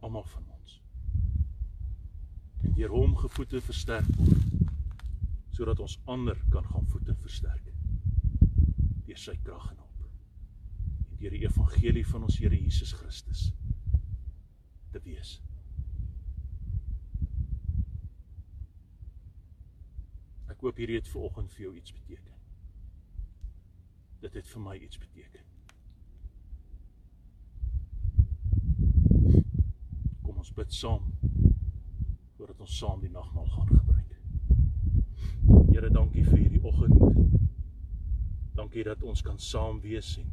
Almal 0.00 0.26
van 0.32 0.46
ons. 0.54 0.78
En 2.62 2.74
deur 2.78 2.94
hom 2.94 3.16
gevoete 3.20 3.60
versterk 3.64 4.10
word 4.18 4.52
sodat 5.54 5.78
ons 5.78 6.00
ander 6.10 6.38
kan 6.50 6.64
gaan 6.66 6.86
voete 6.90 7.14
versterk. 7.22 7.68
Deur 9.06 9.20
sy 9.22 9.36
krag 9.46 9.68
en 9.70 9.76
hulp. 9.78 10.08
En 11.12 11.20
deur 11.20 11.36
die 11.36 11.44
evangelie 11.46 12.02
van 12.08 12.26
ons 12.26 12.40
Here 12.42 12.58
Jesus 12.58 12.94
Christus 12.98 13.52
te 14.90 15.02
wees. 15.06 15.36
Hoop 20.64 20.76
hierdie 20.80 20.96
het 20.96 21.08
ver 21.08 21.20
oggend 21.20 21.52
vir 21.52 21.66
jou 21.66 21.74
iets 21.76 21.92
beteken. 21.92 22.32
Dit 24.20 24.34
het 24.38 24.46
vir 24.48 24.62
my 24.64 24.76
iets 24.80 24.98
beteken. 24.98 25.44
Kom 30.22 30.38
ons 30.40 30.52
bid 30.56 30.72
saam 30.72 31.10
voordat 32.36 32.60
ons 32.60 32.78
saam 32.78 33.00
die 33.00 33.12
nagmaal 33.12 33.50
gaan 33.52 33.68
gebruik. 33.68 34.16
Here, 35.72 35.90
dankie 35.92 36.24
vir 36.24 36.38
hierdie 36.38 36.62
oggend. 36.64 36.96
Dankie 38.56 38.84
dat 38.88 39.02
ons 39.02 39.22
kan 39.22 39.38
saam 39.38 39.80
wees 39.84 40.14
en 40.22 40.32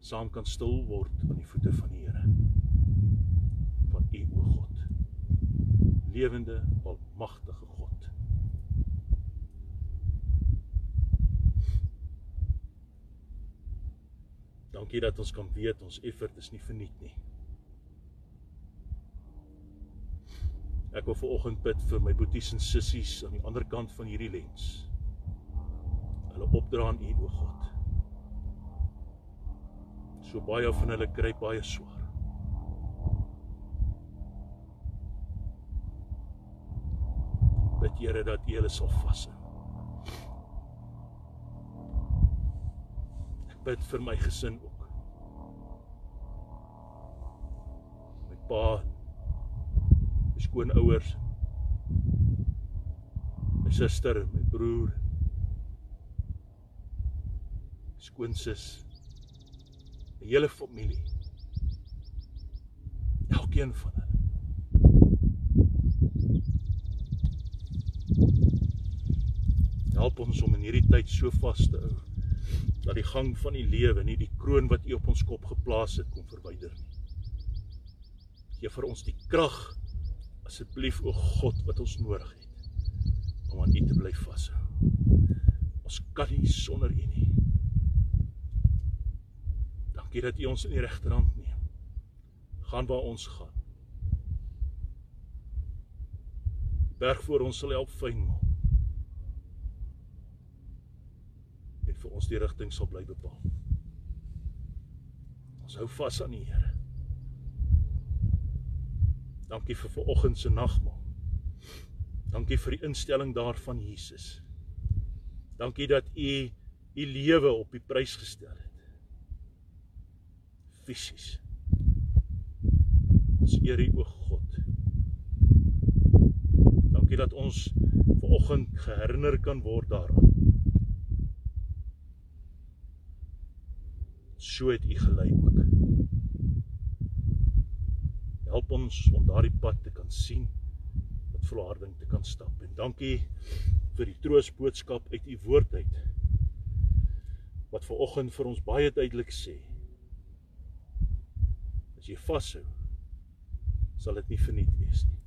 saam 0.00 0.30
kan 0.30 0.46
stil 0.46 0.84
word 0.86 1.26
aan 1.28 1.36
die 1.36 1.46
voete 1.50 1.72
van 1.72 1.90
die 1.92 2.06
Here. 2.06 2.24
Van 3.90 4.06
U 4.12 4.22
o 4.38 4.46
God. 4.54 4.86
Lewende, 6.14 6.62
almagtige 6.84 7.66
God. 7.66 8.10
Dankie 14.70 15.00
dat 15.02 15.18
ons 15.18 15.32
kan 15.34 15.48
weet 15.54 15.82
ons 15.82 15.98
effort 16.06 16.36
is 16.38 16.50
nie 16.52 16.62
verniet 16.62 17.00
nie. 17.02 17.14
Ek 20.94 21.06
wil 21.06 21.14
vanoggend 21.14 21.60
bid 21.62 21.82
vir 21.90 22.02
my 22.02 22.14
boeties 22.18 22.52
en 22.54 22.62
sissies 22.62 23.20
aan 23.26 23.36
die 23.36 23.42
ander 23.46 23.66
kant 23.70 23.92
van 23.98 24.10
hierdie 24.10 24.30
lens. 24.30 24.68
Hulle 26.32 26.48
opdra 26.50 26.88
aan 26.90 27.02
U 27.02 27.12
o 27.26 27.30
God. 27.38 27.66
So 30.30 30.42
baie 30.46 30.70
van 30.80 30.94
hulle 30.94 31.10
kry 31.14 31.34
baie 31.42 31.62
swaar. 31.66 31.98
Bid 37.80 38.02
Here 38.02 38.26
dat 38.26 38.46
U 38.46 38.58
hulle 38.58 38.70
sal 38.70 38.90
vashou. 39.02 39.39
Bid 43.64 43.82
vir 43.90 44.00
my 44.00 44.14
gesin 44.16 44.56
ook. 44.64 44.88
My 48.28 48.36
pa, 48.48 48.64
my 50.32 50.40
skoonouers, 50.40 51.12
my 53.64 53.70
suster, 53.70 54.24
my 54.32 54.42
broer, 54.52 54.92
skoonsis, 58.00 58.84
die 60.20 60.32
hele 60.32 60.48
familie. 60.48 61.04
Elkeen 63.28 63.74
van 63.74 63.92
hulle. 63.92 64.08
Help 70.00 70.18
ons 70.24 70.40
om 70.42 70.54
in 70.56 70.64
hierdie 70.64 70.86
tyd 70.88 71.12
so 71.12 71.28
vas 71.42 71.68
te 71.68 71.76
hou 71.76 72.09
dat 72.84 72.96
die 72.98 73.06
gang 73.06 73.34
van 73.38 73.56
die 73.58 73.66
lewe 73.66 74.04
nie 74.04 74.16
die 74.20 74.30
kroon 74.40 74.70
wat 74.72 74.86
U 74.88 74.96
op 74.96 75.10
ons 75.12 75.24
kop 75.28 75.44
geplaas 75.50 75.98
het 76.00 76.08
kom 76.14 76.26
verwyder 76.30 76.72
nie. 76.74 76.88
Gee 78.60 78.72
vir 78.72 78.88
ons 78.88 79.04
die 79.06 79.16
krag 79.32 79.58
asseblief 80.48 81.02
o 81.04 81.12
God 81.12 81.60
wat 81.68 81.80
ons 81.80 81.98
nodig 82.00 82.32
het 82.34 83.50
om 83.50 83.62
aan 83.64 83.76
U 83.76 83.84
te 83.86 83.96
bly 83.98 84.14
vashou. 84.22 84.64
Ons 85.82 86.00
kan 86.14 86.30
nie 86.30 86.50
sonder 86.50 86.90
U 86.90 87.06
nie. 87.14 87.30
Dankie 89.96 90.22
dat 90.26 90.38
U 90.38 90.52
ons 90.54 90.66
in 90.68 90.76
die 90.76 90.84
regterhand 90.86 91.34
neem. 91.36 91.50
gaan 92.70 92.86
waar 92.86 92.98
ons 92.98 93.26
gaan. 93.26 93.56
Die 96.88 96.98
berg 96.98 97.22
voor 97.22 97.40
ons 97.40 97.58
sal 97.58 97.74
help 97.74 97.90
fyn 97.90 98.22
maak. 98.26 98.49
Vir 102.00 102.16
ons 102.16 102.28
die 102.30 102.40
rigting 102.40 102.72
sal 102.72 102.88
bly 102.90 103.04
bepaal. 103.08 103.38
Ons 105.64 105.76
hou 105.80 105.88
vas 106.00 106.20
aan 106.24 106.34
die 106.34 106.44
Here. 106.48 106.72
Dankie 109.50 109.74
vir 109.74 109.90
vanoggend 109.90 110.38
se 110.38 110.50
nagmaal. 110.50 110.98
Dankie 112.30 112.58
vir 112.62 112.76
die 112.76 112.86
instelling 112.86 113.34
daarvan 113.34 113.80
Jesus. 113.82 114.40
Dankie 115.58 115.88
dat 115.90 116.06
u 116.14 116.50
u 116.94 117.06
lewe 117.06 117.50
op 117.52 117.70
die 117.70 117.82
prys 117.86 118.16
gestel 118.18 118.54
het. 118.54 118.86
Fisies. 120.86 121.38
Ons 123.40 123.58
eer 123.62 123.82
u 123.82 123.88
o 124.02 124.04
God. 124.04 124.58
Dankie 126.94 127.18
dat 127.18 127.32
ons 127.32 127.68
vanoggend 128.20 128.74
geherinner 128.86 129.38
kan 129.42 129.62
word 129.66 129.90
daaraan. 129.90 130.29
So 134.40 134.70
het 134.70 134.84
u 134.84 134.98
gelei 134.98 135.32
ook. 135.32 135.58
Help 138.44 138.70
ons 138.70 139.10
om 139.12 139.26
daardie 139.28 139.52
pad 139.60 139.82
te 139.82 139.90
kan 139.90 140.08
sien 140.10 140.48
met 141.32 141.44
volharding 141.46 141.92
te 141.98 142.06
kan 142.08 142.24
stap. 142.24 142.62
En 142.64 142.72
dankie 142.74 143.18
vir 143.98 144.08
die 144.08 144.16
troosboodskap 144.24 145.12
uit 145.12 145.28
u 145.28 145.36
woord 145.44 145.74
uit. 145.74 146.00
Wat 147.68 147.84
ver 147.84 148.00
oggend 148.08 148.32
vir 148.34 148.48
ons 148.48 148.64
baie 148.64 148.88
duidelik 148.88 149.28
sê. 149.28 149.58
As 152.00 152.08
jy 152.08 152.16
vashou, 152.24 152.64
sal 154.00 154.22
dit 154.22 154.32
nie 154.32 154.40
verniet 154.40 154.72
wees 154.80 155.04
nie. 155.04 155.20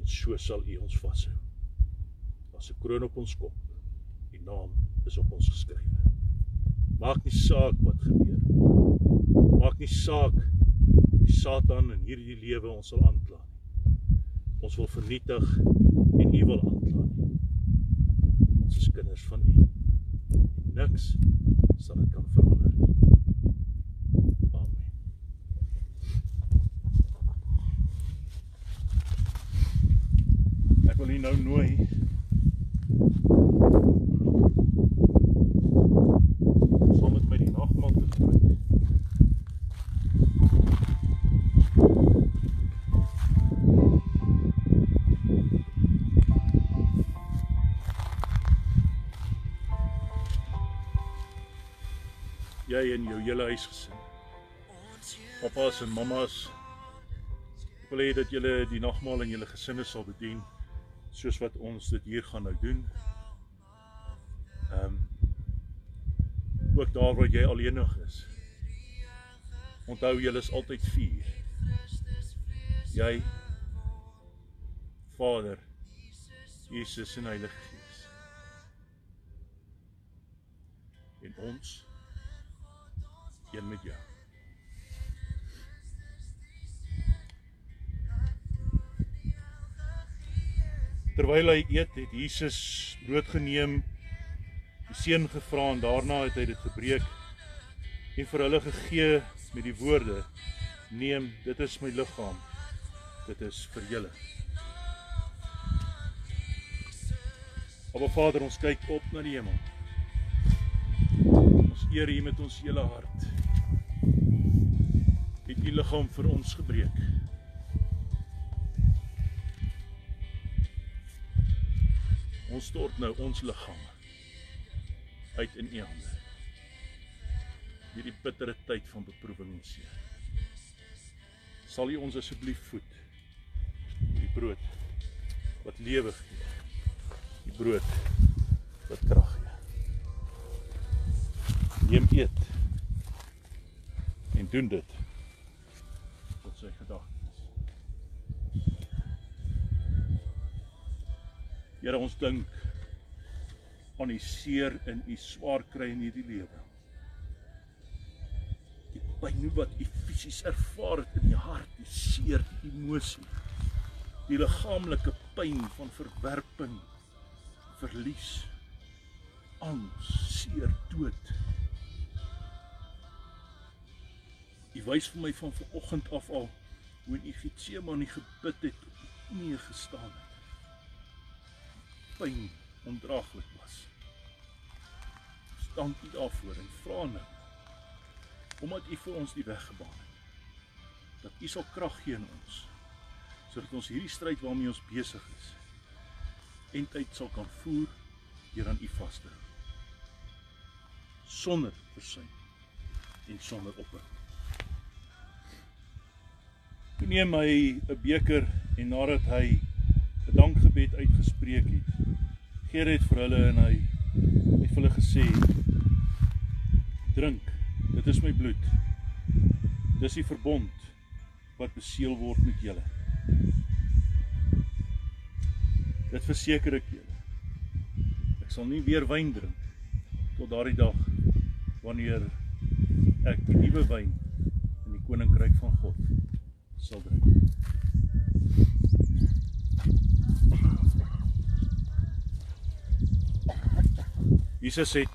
En 0.00 0.08
so 0.08 0.40
sal 0.40 0.64
u 0.64 0.80
ons 0.80 1.00
vashou. 1.04 1.36
As 2.56 2.72
'n 2.72 2.80
kroon 2.80 3.04
op 3.04 3.16
ons 3.16 3.36
kop. 3.36 3.54
Die 4.32 4.40
naam 4.40 4.72
is 5.04 5.18
op 5.18 5.32
ons 5.32 5.52
geskrywe. 5.52 6.07
Maak 6.98 7.22
nie 7.24 7.30
saak 7.34 7.74
wat 7.86 8.00
gebeur 8.02 8.38
nie. 8.42 8.58
Maak 9.60 9.78
nie 9.78 9.86
saak 9.90 10.34
die 11.22 11.32
Satan 11.32 11.92
in 11.94 12.00
hierdie 12.08 12.34
lewe 12.40 12.72
ons 12.72 12.88
sal 12.90 13.04
aankla 13.06 13.38
nie. 13.38 13.92
Ons 14.66 14.74
wil 14.80 14.90
vernietig 14.90 15.46
en 15.62 16.34
u 16.34 16.42
wil 16.50 16.58
aankla 16.58 17.04
nie. 17.06 17.38
Ons 18.64 18.80
is 18.82 18.90
kinders 18.90 19.22
van 19.30 19.46
u. 19.46 19.68
Niks 20.74 21.12
sal 21.78 22.02
dit 22.02 22.10
kan 22.16 22.26
verander 22.34 22.70
nie. 22.74 22.90
Amen. 24.58 24.82
Ek 30.90 30.98
wil 30.98 31.14
u 31.14 31.18
nou 31.28 31.36
nooi 31.46 31.70
Jy 52.68 52.82
en 52.92 53.04
jou 53.08 53.18
hele 53.24 53.44
huisgesin. 53.48 53.92
Papa's 55.40 55.80
en 55.80 55.88
mamma's. 55.96 56.50
Ek 57.80 57.92
wil 57.94 58.02
hê 58.04 58.08
dat 58.12 58.28
julle 58.34 58.66
die 58.68 58.80
nagmaal 58.84 59.24
in 59.24 59.32
julle 59.32 59.48
gesinne 59.48 59.86
sal 59.88 60.04
bedien 60.04 60.42
soos 61.16 61.38
wat 61.40 61.56
ons 61.64 61.88
dit 61.94 62.10
hier 62.12 62.26
gaan 62.28 62.44
nou 62.44 62.52
doen. 62.60 62.82
Ehm 64.68 64.84
um, 64.84 64.98
ook 66.78 66.92
daar 66.94 67.16
waar 67.16 67.32
jy 67.32 67.46
alleenig 67.48 67.96
is. 68.04 68.20
Onthou 69.88 70.20
julle 70.20 70.38
is 70.38 70.52
altyd 70.52 70.84
4. 70.92 71.32
Jy 72.94 73.22
Vader, 75.16 75.58
Jesus 76.70 77.16
en 77.16 77.24
Heilige 77.24 77.56
Gees. 77.70 78.06
En 81.22 81.34
ons 81.48 81.87
een 83.58 83.68
met 83.68 83.82
jou. 83.82 83.96
Terwyl 91.18 91.50
hy 91.50 91.64
eet, 91.74 91.94
het 91.98 92.12
Jesus 92.14 92.58
brood 93.06 93.26
geneem, 93.32 93.80
die 94.86 94.96
seën 95.00 95.26
gevra 95.32 95.72
en 95.74 95.80
daarna 95.82 96.20
het 96.28 96.38
hy 96.38 96.44
dit 96.52 96.60
gebreek 96.62 97.06
en 98.18 98.28
vir 98.30 98.44
hulle 98.44 98.60
gegee 98.62 99.18
met 99.56 99.66
die 99.66 99.74
woorde: 99.80 100.22
"Neem, 100.90 101.32
dit 101.44 101.60
is 101.60 101.80
my 101.82 101.90
liggaam. 101.90 102.38
Dit 103.26 103.42
is 103.42 103.66
vir 103.74 103.90
julle." 103.90 104.12
Aba 107.94 108.08
Vader, 108.14 108.42
ons 108.46 108.58
kyk 108.62 108.86
op 108.88 109.02
na 109.12 109.22
die 109.26 109.34
hemel. 109.34 109.58
Ons 111.66 111.86
eer 111.90 112.08
U 112.14 112.20
met 112.22 112.40
ons 112.40 112.62
hele 112.62 112.86
hart. 112.94 113.37
Het 115.58 115.66
U 115.66 115.72
liggaam 115.74 116.06
vir 116.14 116.26
ons 116.30 116.52
gebreek. 116.54 116.98
Ons 122.54 122.68
stort 122.70 122.98
nou 123.02 123.10
ons 123.24 123.40
liggame 123.42 123.88
uit 125.40 125.56
in 125.58 125.70
U 125.72 125.80
hande. 125.82 126.12
Hierdie 127.96 128.14
bittere 128.22 128.54
tyd 128.68 128.86
van 128.92 129.02
beproewing 129.08 129.50
en 129.56 129.64
seer. 129.66 129.90
Sal 131.66 131.90
U 131.90 131.98
ons 132.06 132.20
asseblief 132.22 132.62
voed 132.68 132.94
met 133.98 134.20
die 134.20 134.30
brood 134.38 134.62
wat 135.66 135.82
lewe 135.88 136.14
gee. 136.20 136.46
Die 137.48 137.56
brood 137.58 137.90
wat 138.92 139.02
krag 139.10 139.34
gee. 139.34 139.50
Neem 141.90 142.06
eet 142.14 142.40
en 144.38 144.46
doen 144.54 144.70
dit 144.78 144.98
sy 146.58 146.70
gedagtes. 146.74 147.42
Here 151.78 151.98
ons 151.98 152.16
dink 152.18 152.56
aan 153.98 154.10
die 154.10 154.22
seer 154.22 154.74
in 154.90 155.04
u 155.06 155.16
swaar 155.22 155.62
kry 155.72 155.92
in 155.92 156.02
hierdie 156.02 156.26
lewe. 156.26 156.62
Die 158.94 159.02
pyn 159.22 159.46
wat 159.54 159.74
u 159.78 159.86
fisies 160.08 160.40
ervaar 160.50 161.04
het 161.04 161.18
in 161.22 161.30
die 161.30 161.42
hart, 161.46 161.70
die 161.78 161.90
seer, 161.94 162.42
die 162.62 162.72
emosie. 162.72 163.26
Die 164.28 164.38
liggaamlike 164.40 165.14
pyn 165.38 165.62
van 165.76 165.94
verwerping, 165.94 166.74
verlies, 167.78 168.32
angs, 169.64 170.10
seer, 170.34 170.74
dood. 170.90 171.34
U 174.74 174.82
wys 174.90 175.08
vir 175.12 175.22
my 175.22 175.32
van 175.32 175.52
vanoggend 175.52 176.12
af 176.12 176.30
al 176.30 176.50
hoe 177.04 177.20
u 177.24 177.32
Getsemane 177.32 178.06
gebid 178.06 178.60
het, 178.60 178.80
nie 179.28 179.56
gestaan 179.58 180.12
het. 180.12 180.26
Pyn 182.18 182.50
ondraaglik 182.84 183.48
was. 183.60 183.86
Dank 185.74 185.96
U 186.02 186.10
daarvoor 186.10 186.54
en 186.54 186.70
vra 186.82 187.04
nou 187.04 187.26
omdat 188.60 188.88
U 188.90 188.96
vir 188.96 189.14
ons 189.14 189.32
die 189.36 189.44
weg 189.46 189.66
gebaan 189.66 189.98
het. 189.98 190.16
Dat 191.22 191.32
U 191.38 191.48
sal 191.48 191.64
krag 191.74 192.02
gee 192.02 192.18
in 192.18 192.26
ons 192.40 192.64
sodat 193.52 193.72
ons 193.72 193.88
hierdie 193.88 194.12
stryd 194.12 194.42
waarmee 194.44 194.68
ons 194.68 194.82
besig 194.90 195.30
is 195.38 195.52
en 196.80 196.90
tyd 196.92 197.14
sal 197.16 197.30
kan 197.38 197.48
voer 197.62 197.86
deur 198.52 198.68
aan 198.68 198.82
U 198.82 198.90
vas 198.98 199.22
te 199.22 199.30
hou. 199.30 199.46
Sonder 201.40 201.82
versuim 201.94 202.30
en 203.28 203.40
sonder 203.40 203.76
ophou. 203.78 204.17
Neem 207.06 207.32
hy 207.32 207.78
'n 207.88 207.98
beker 208.02 208.44
en 208.76 208.88
nadat 208.88 209.22
hy 209.30 209.60
'n 210.26 210.34
dankgebed 210.34 210.94
uitgespreek 210.94 211.68
het, 211.70 211.88
gee 212.70 212.80
hy 212.82 212.84
dit 212.84 213.04
vir 213.10 213.18
hulle 213.22 213.42
en 213.48 213.60
hy 213.62 213.74
het 214.62 214.70
vir 214.72 214.82
hulle 214.82 214.90
gesê: 214.96 215.24
"Drink, 217.14 217.42
dit 217.94 218.06
is 218.06 218.20
my 218.22 218.32
bloed. 218.32 218.64
Dis 220.00 220.14
die 220.14 220.26
verbond 220.26 220.70
wat 221.58 221.74
beseël 221.74 222.16
word 222.18 222.38
met 222.44 222.60
julle. 222.62 222.82
Dit 226.10 226.24
verseker 226.24 226.74
ek 226.74 226.90
julle. 226.90 227.16
Ek 228.42 228.50
sal 228.50 228.66
nie 228.66 228.82
weer 228.82 229.06
wyn 229.06 229.32
drink 229.32 229.54
tot 230.36 230.50
daardie 230.50 230.76
dag 230.78 230.94
wanneer 231.82 232.22
ek 233.26 233.38
die 233.46 233.58
nuwe 233.58 233.86
wyn 233.86 234.12
in 234.86 234.92
die 234.92 235.04
koninkryk 235.06 235.54
van 235.62 235.74
God 235.82 236.37
sal 236.80 237.02
dring. 237.02 237.28
Jesus 244.60 244.92
het 244.92 245.08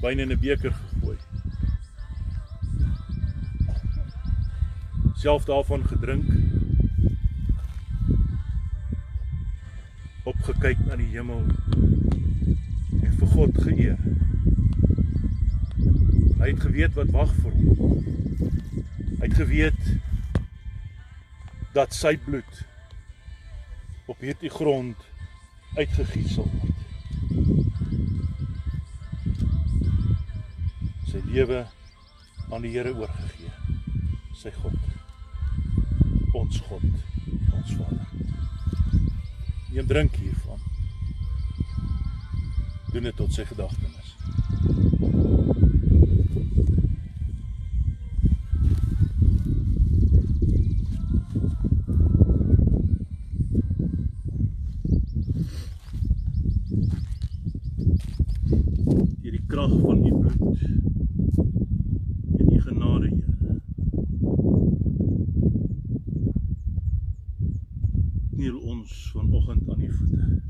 wyn 0.00 0.18
in 0.18 0.30
'n 0.32 0.38
beker 0.40 0.72
gegooi. 0.72 1.16
Self 5.14 5.44
daarvan 5.44 5.84
gedrink. 5.86 6.26
Opgekyk 10.22 10.78
na 10.86 10.96
die 10.96 11.06
hemel 11.06 11.44
en 13.02 13.12
vir 13.18 13.28
God 13.28 13.58
geëer. 13.62 13.98
Hy 16.38 16.48
het 16.48 16.60
geweet 16.60 16.94
wat 16.94 17.10
wag 17.10 17.34
vir 17.34 17.52
hom. 17.52 18.02
Hy 19.18 19.26
het 19.28 19.34
geweet 19.34 19.82
dat 21.72 21.94
sy 21.94 22.16
bloed 22.20 22.64
op 24.06 24.20
hierdie 24.20 24.50
grond 24.52 24.96
uitgegiet 25.76 26.28
sal 26.34 26.48
word. 26.52 26.80
Sy 31.08 31.22
lewe 31.30 31.62
aan 32.52 32.66
die 32.66 32.74
Here 32.74 32.92
oorgegee. 32.92 33.52
Sy 34.36 34.52
God. 34.60 34.76
Ons 36.36 36.60
God, 36.68 36.84
ons 37.56 37.74
Vader. 37.78 38.06
Neem 39.72 39.88
drink 39.88 40.20
hiervan. 40.20 40.60
Doen 42.92 43.08
dit 43.08 43.16
tot 43.16 43.32
sy 43.32 43.48
gedagtenis. 43.48 44.12
deur 59.22 59.40
die 59.40 59.46
krag 59.46 59.70
van 59.80 60.04
u 60.06 60.10
bloed 60.18 60.60
en 62.38 62.52
u 62.52 62.60
genade, 62.60 63.08
Here. 63.08 63.60
Kniel 68.30 68.58
ons 68.58 69.10
vanoggend 69.12 69.70
aan 69.70 69.80
u 69.80 69.92
voete. 69.92 70.42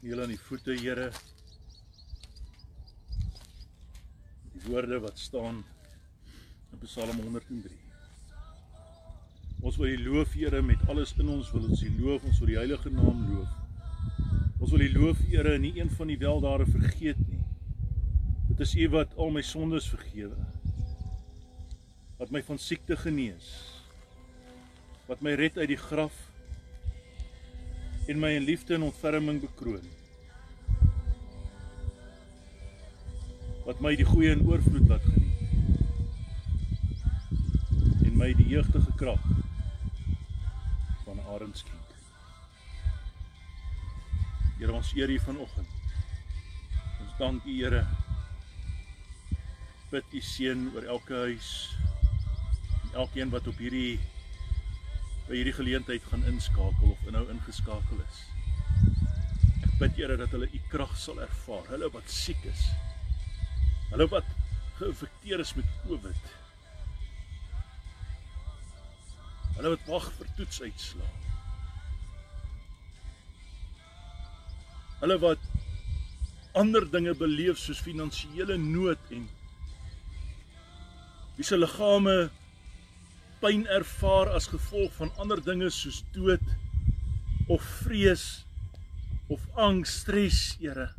Kniel 0.00 0.20
aan 0.22 0.28
die 0.28 0.40
voete, 0.54 0.74
Here. 0.78 1.10
Die 4.52 4.62
woorde 4.66 5.00
wat 5.00 5.18
staan 5.18 5.64
in 6.72 6.78
Psalm 6.84 7.18
103. 7.18 7.72
Ons 9.64 9.78
wil 9.80 9.88
U 9.88 9.96
loof, 10.04 10.32
Here, 10.32 10.60
met 10.62 10.84
alles 10.88 11.14
in 11.18 11.32
ons 11.32 11.50
wil 11.50 11.66
ons 11.66 11.82
U 11.82 11.90
loof, 11.98 12.26
ons 12.28 12.38
wil 12.38 12.52
die 12.52 12.58
heilige 12.60 12.92
naam 12.94 13.24
loof. 13.32 13.56
Ons 14.60 14.70
wil 14.70 14.84
U 14.84 14.90
loof, 14.92 15.24
Here, 15.26 15.56
en 15.56 15.64
nie 15.66 15.72
een 15.80 15.90
van 15.90 16.12
die 16.12 16.18
weldade 16.22 16.68
vergeet 16.70 17.18
nie. 17.26 17.42
Dit 18.52 18.62
is 18.68 18.76
U 18.78 18.88
wat 18.94 19.18
al 19.18 19.34
my 19.34 19.42
sondes 19.42 19.90
vergewe. 19.90 20.38
Wat 22.20 22.30
my 22.30 22.44
van 22.46 22.62
siekte 22.62 23.00
genees. 23.00 23.50
Wat 25.10 25.24
my 25.24 25.34
red 25.34 25.58
uit 25.58 25.72
die 25.74 25.82
graf 25.82 26.14
en 28.06 28.20
my 28.20 28.36
in 28.36 28.46
liefde 28.46 28.78
en 28.78 28.86
ontferming 28.92 29.42
bekroon. 29.42 30.03
Wat 33.64 33.80
my 33.80 33.94
die 33.96 34.04
goeie 34.04 34.28
in 34.34 34.42
oorvloed 34.44 34.90
laat 34.90 35.04
geniet. 35.08 35.40
En 38.04 38.18
my 38.20 38.28
die 38.36 38.50
jeugdige 38.50 38.92
krag 39.00 39.24
van 41.06 41.22
Arend 41.32 41.56
skenk. 41.56 41.94
Here 44.58 44.72
ons 44.72 44.92
eer 44.92 45.08
U 45.08 45.18
vanoggend. 45.30 45.72
Ons 47.06 47.16
dank 47.18 47.48
U 47.48 47.56
Here. 47.56 47.86
Bid 49.88 50.12
U 50.12 50.20
seën 50.20 50.68
oor 50.74 50.92
elke 50.98 51.24
huis 51.24 51.50
en 52.82 53.00
elkeen 53.00 53.32
wat 53.32 53.48
op 53.48 53.58
hierdie 53.64 53.96
by 55.24 55.38
hierdie 55.38 55.56
geleentheid 55.56 56.04
gaan 56.12 56.26
inskakel 56.28 56.92
of 56.92 57.12
nou 57.16 57.24
ingeskakel 57.32 58.04
is. 58.04 58.24
Ek 59.64 59.78
bid 59.80 60.02
Here 60.02 60.20
dat 60.20 60.36
hulle 60.36 60.52
U 60.52 60.66
krag 60.68 60.98
sal 61.00 61.24
ervaar. 61.24 61.64
Hulle 61.72 61.88
wat 61.96 62.12
siek 62.12 62.44
is. 62.52 62.68
Hulle 63.94 64.08
wat 64.10 64.30
geïnfekteer 64.80 65.38
is 65.38 65.52
met 65.54 65.74
COVID. 65.84 66.30
Hulle 69.54 69.70
wat 69.76 69.84
wag 69.86 70.08
vir 70.16 70.32
toetsuitslae. 70.34 71.10
Hulle 75.04 75.18
wat 75.22 75.46
ander 76.58 76.88
dinge 76.90 77.14
beleef 77.20 77.62
soos 77.62 77.84
finansiële 77.86 78.58
nood 78.58 79.14
en 79.14 79.28
wie 81.38 81.46
se 81.46 81.58
liggame 81.58 82.16
pyn 83.42 83.62
ervaar 83.78 84.34
as 84.34 84.50
gevolg 84.50 84.90
van 84.98 85.14
ander 85.22 85.42
dinge 85.52 85.70
soos 85.70 86.02
dood 86.18 86.42
of 87.46 87.62
vrees 87.84 88.26
of 89.30 89.46
angs, 89.54 90.00
stres, 90.02 90.56
Here. 90.58 90.90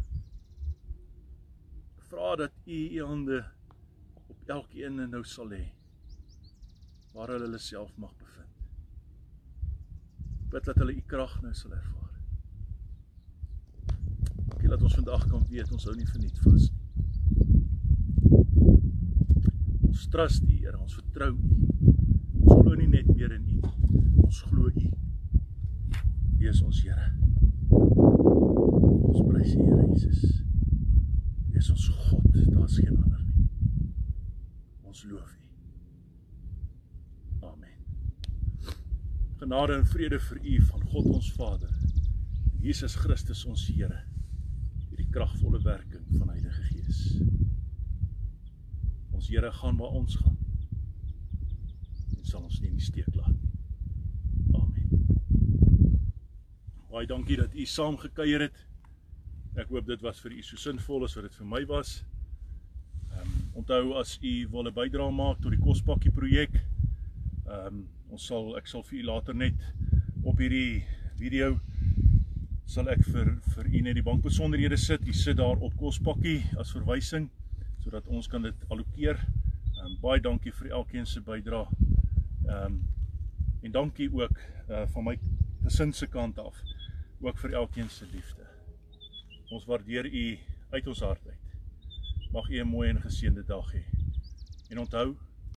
Vra 2.16 2.36
dat 2.36 2.52
U 2.66 2.72
U 2.72 3.04
hande 3.06 3.46
op 4.28 4.50
elkeen 4.50 5.10
nou 5.10 5.24
sal 5.28 5.50
lê 5.52 5.64
waar 7.12 7.28
hulle 7.34 7.44
hulle 7.44 7.60
self 7.60 7.92
mag 8.00 8.14
bevind. 8.20 8.54
Bid 10.54 10.70
dat 10.70 10.80
hulle 10.80 10.96
U 10.96 11.04
krag 11.12 11.34
nou 11.44 11.52
sal 11.54 11.76
ervaar. 11.76 12.14
Dankie 14.46 14.72
dat 14.72 14.88
ons 14.88 14.96
vandag 14.96 15.28
kan 15.34 15.44
weet 15.52 15.76
ons 15.76 15.90
hou 15.90 15.98
nie 16.00 16.08
verniet 16.14 16.40
vas 16.46 16.70
nie. 16.72 16.88
Ons 19.92 20.08
trust 20.16 20.48
U, 20.48 20.56
Here, 20.56 20.80
ons 20.80 20.96
vertrou 21.02 21.34
U. 21.36 21.62
Ons 22.46 22.64
glo 22.64 22.80
nie 22.80 22.92
net 22.96 23.12
meer 23.12 23.36
in 23.42 23.44
U 23.44 23.60
nie. 23.60 23.76
Ons 24.24 24.40
glo 24.48 24.72
U. 24.72 24.90
Is 26.48 26.64
ons 26.64 26.80
Here. 26.88 27.12
Ons 27.76 29.20
prys 29.20 29.52
U, 29.52 29.64
Here 29.68 29.92
Jesus. 29.92 30.46
Is 31.56 31.70
ons 31.72 31.88
God, 31.88 32.34
daar's 32.52 32.76
geen 32.76 32.98
ander 33.04 33.22
nie. 33.24 33.48
Ons 34.84 35.04
loof 35.08 35.32
U. 35.32 35.44
Amen. 37.48 37.78
Genade 39.40 39.78
en 39.80 39.88
vrede 39.88 40.20
vir 40.20 40.42
U 40.44 40.58
van 40.72 40.84
God 40.92 41.08
ons 41.14 41.32
Vader 41.38 41.72
en 41.72 41.96
Jesus 42.66 42.96
Christus 42.98 43.46
ons 43.46 43.68
Here. 43.70 44.02
Hierdie 44.90 45.08
kragvolle 45.14 45.62
werking 45.62 46.06
van 46.18 46.32
Heilige 46.34 46.64
Gees. 46.72 47.02
Ons 49.14 49.30
Here 49.30 49.52
gaan 49.62 49.78
waar 49.78 49.94
ons 50.02 50.16
gaan. 50.18 50.38
En 52.18 52.26
sal 52.26 52.42
ons 52.42 52.60
nie 52.60 52.72
in 52.72 52.80
die 52.80 52.88
steek 52.88 53.12
laat 53.14 53.36
nie. 53.38 53.52
Amen. 54.58 56.00
Baie 56.90 57.08
dankie 57.08 57.38
dat 57.38 57.54
u 57.54 57.68
saam 57.70 58.00
gekuier 58.02 58.50
het. 58.50 58.66
Ek 59.56 59.70
hoop 59.72 59.86
dit 59.88 60.02
was 60.04 60.18
vir 60.20 60.34
u 60.36 60.42
so 60.44 60.60
sinvol 60.60 61.06
as 61.08 61.14
wat 61.16 61.30
dit 61.30 61.36
vir 61.40 61.48
my 61.48 61.62
was. 61.70 61.92
Ehm 63.16 63.22
um, 63.22 63.36
onthou 63.62 63.94
as 64.00 64.18
u 64.20 64.34
wil 64.52 64.68
'n 64.68 64.74
bydrae 64.76 65.12
maak 65.16 65.40
tot 65.42 65.54
die 65.56 65.62
kospakkie 65.62 66.12
projek. 66.12 66.58
Ehm 67.48 67.68
um, 67.68 67.78
ons 68.10 68.26
sal 68.28 68.58
ek 68.60 68.68
sal 68.68 68.84
vir 68.84 69.00
u 69.00 69.04
later 69.04 69.36
net 69.36 69.56
op 70.24 70.38
hierdie 70.44 70.84
video 71.16 71.60
sal 72.66 72.90
ek 72.90 73.04
vir 73.08 73.32
vir 73.56 73.70
u 73.72 73.82
net 73.82 73.96
die 73.96 74.04
bankbesonderhede 74.04 74.78
sit. 74.78 75.08
U 75.08 75.14
sit 75.14 75.38
daar 75.38 75.64
op 75.64 75.78
kospakkie 75.80 76.44
as 76.60 76.74
verwysing 76.76 77.30
sodat 77.84 78.08
ons 78.08 78.28
kan 78.28 78.42
dit 78.42 78.66
allokeer. 78.70 79.16
Ehm 79.16 79.86
um, 79.86 79.98
baie 80.02 80.20
dankie 80.20 80.52
vir 80.52 80.72
elkeen 80.82 81.06
se 81.06 81.22
bydrae. 81.22 81.66
Ehm 82.50 82.66
um, 82.66 82.82
en 83.64 83.72
dankie 83.72 84.10
ook 84.12 84.36
uh 84.70 84.84
van 84.94 85.04
my 85.04 85.16
gesin 85.64 85.94
se 85.94 86.08
kant 86.08 86.40
af 86.40 86.60
ook 87.22 87.38
vir 87.38 87.54
elkeen 87.54 87.90
se 87.90 88.06
liefde. 88.12 88.45
Ons 89.50 89.66
waardeer 89.66 90.06
u 90.06 90.40
uit 90.70 90.88
ons 90.88 91.00
hart 91.00 91.28
uit. 91.28 91.46
Mag 92.32 92.50
u 92.50 92.60
'n 92.60 92.68
mooi 92.68 92.90
en 92.90 93.02
geseënde 93.02 93.46
dag 93.46 93.72
hê. 93.74 93.84
En 94.70 94.80
onthou, 94.80 95.16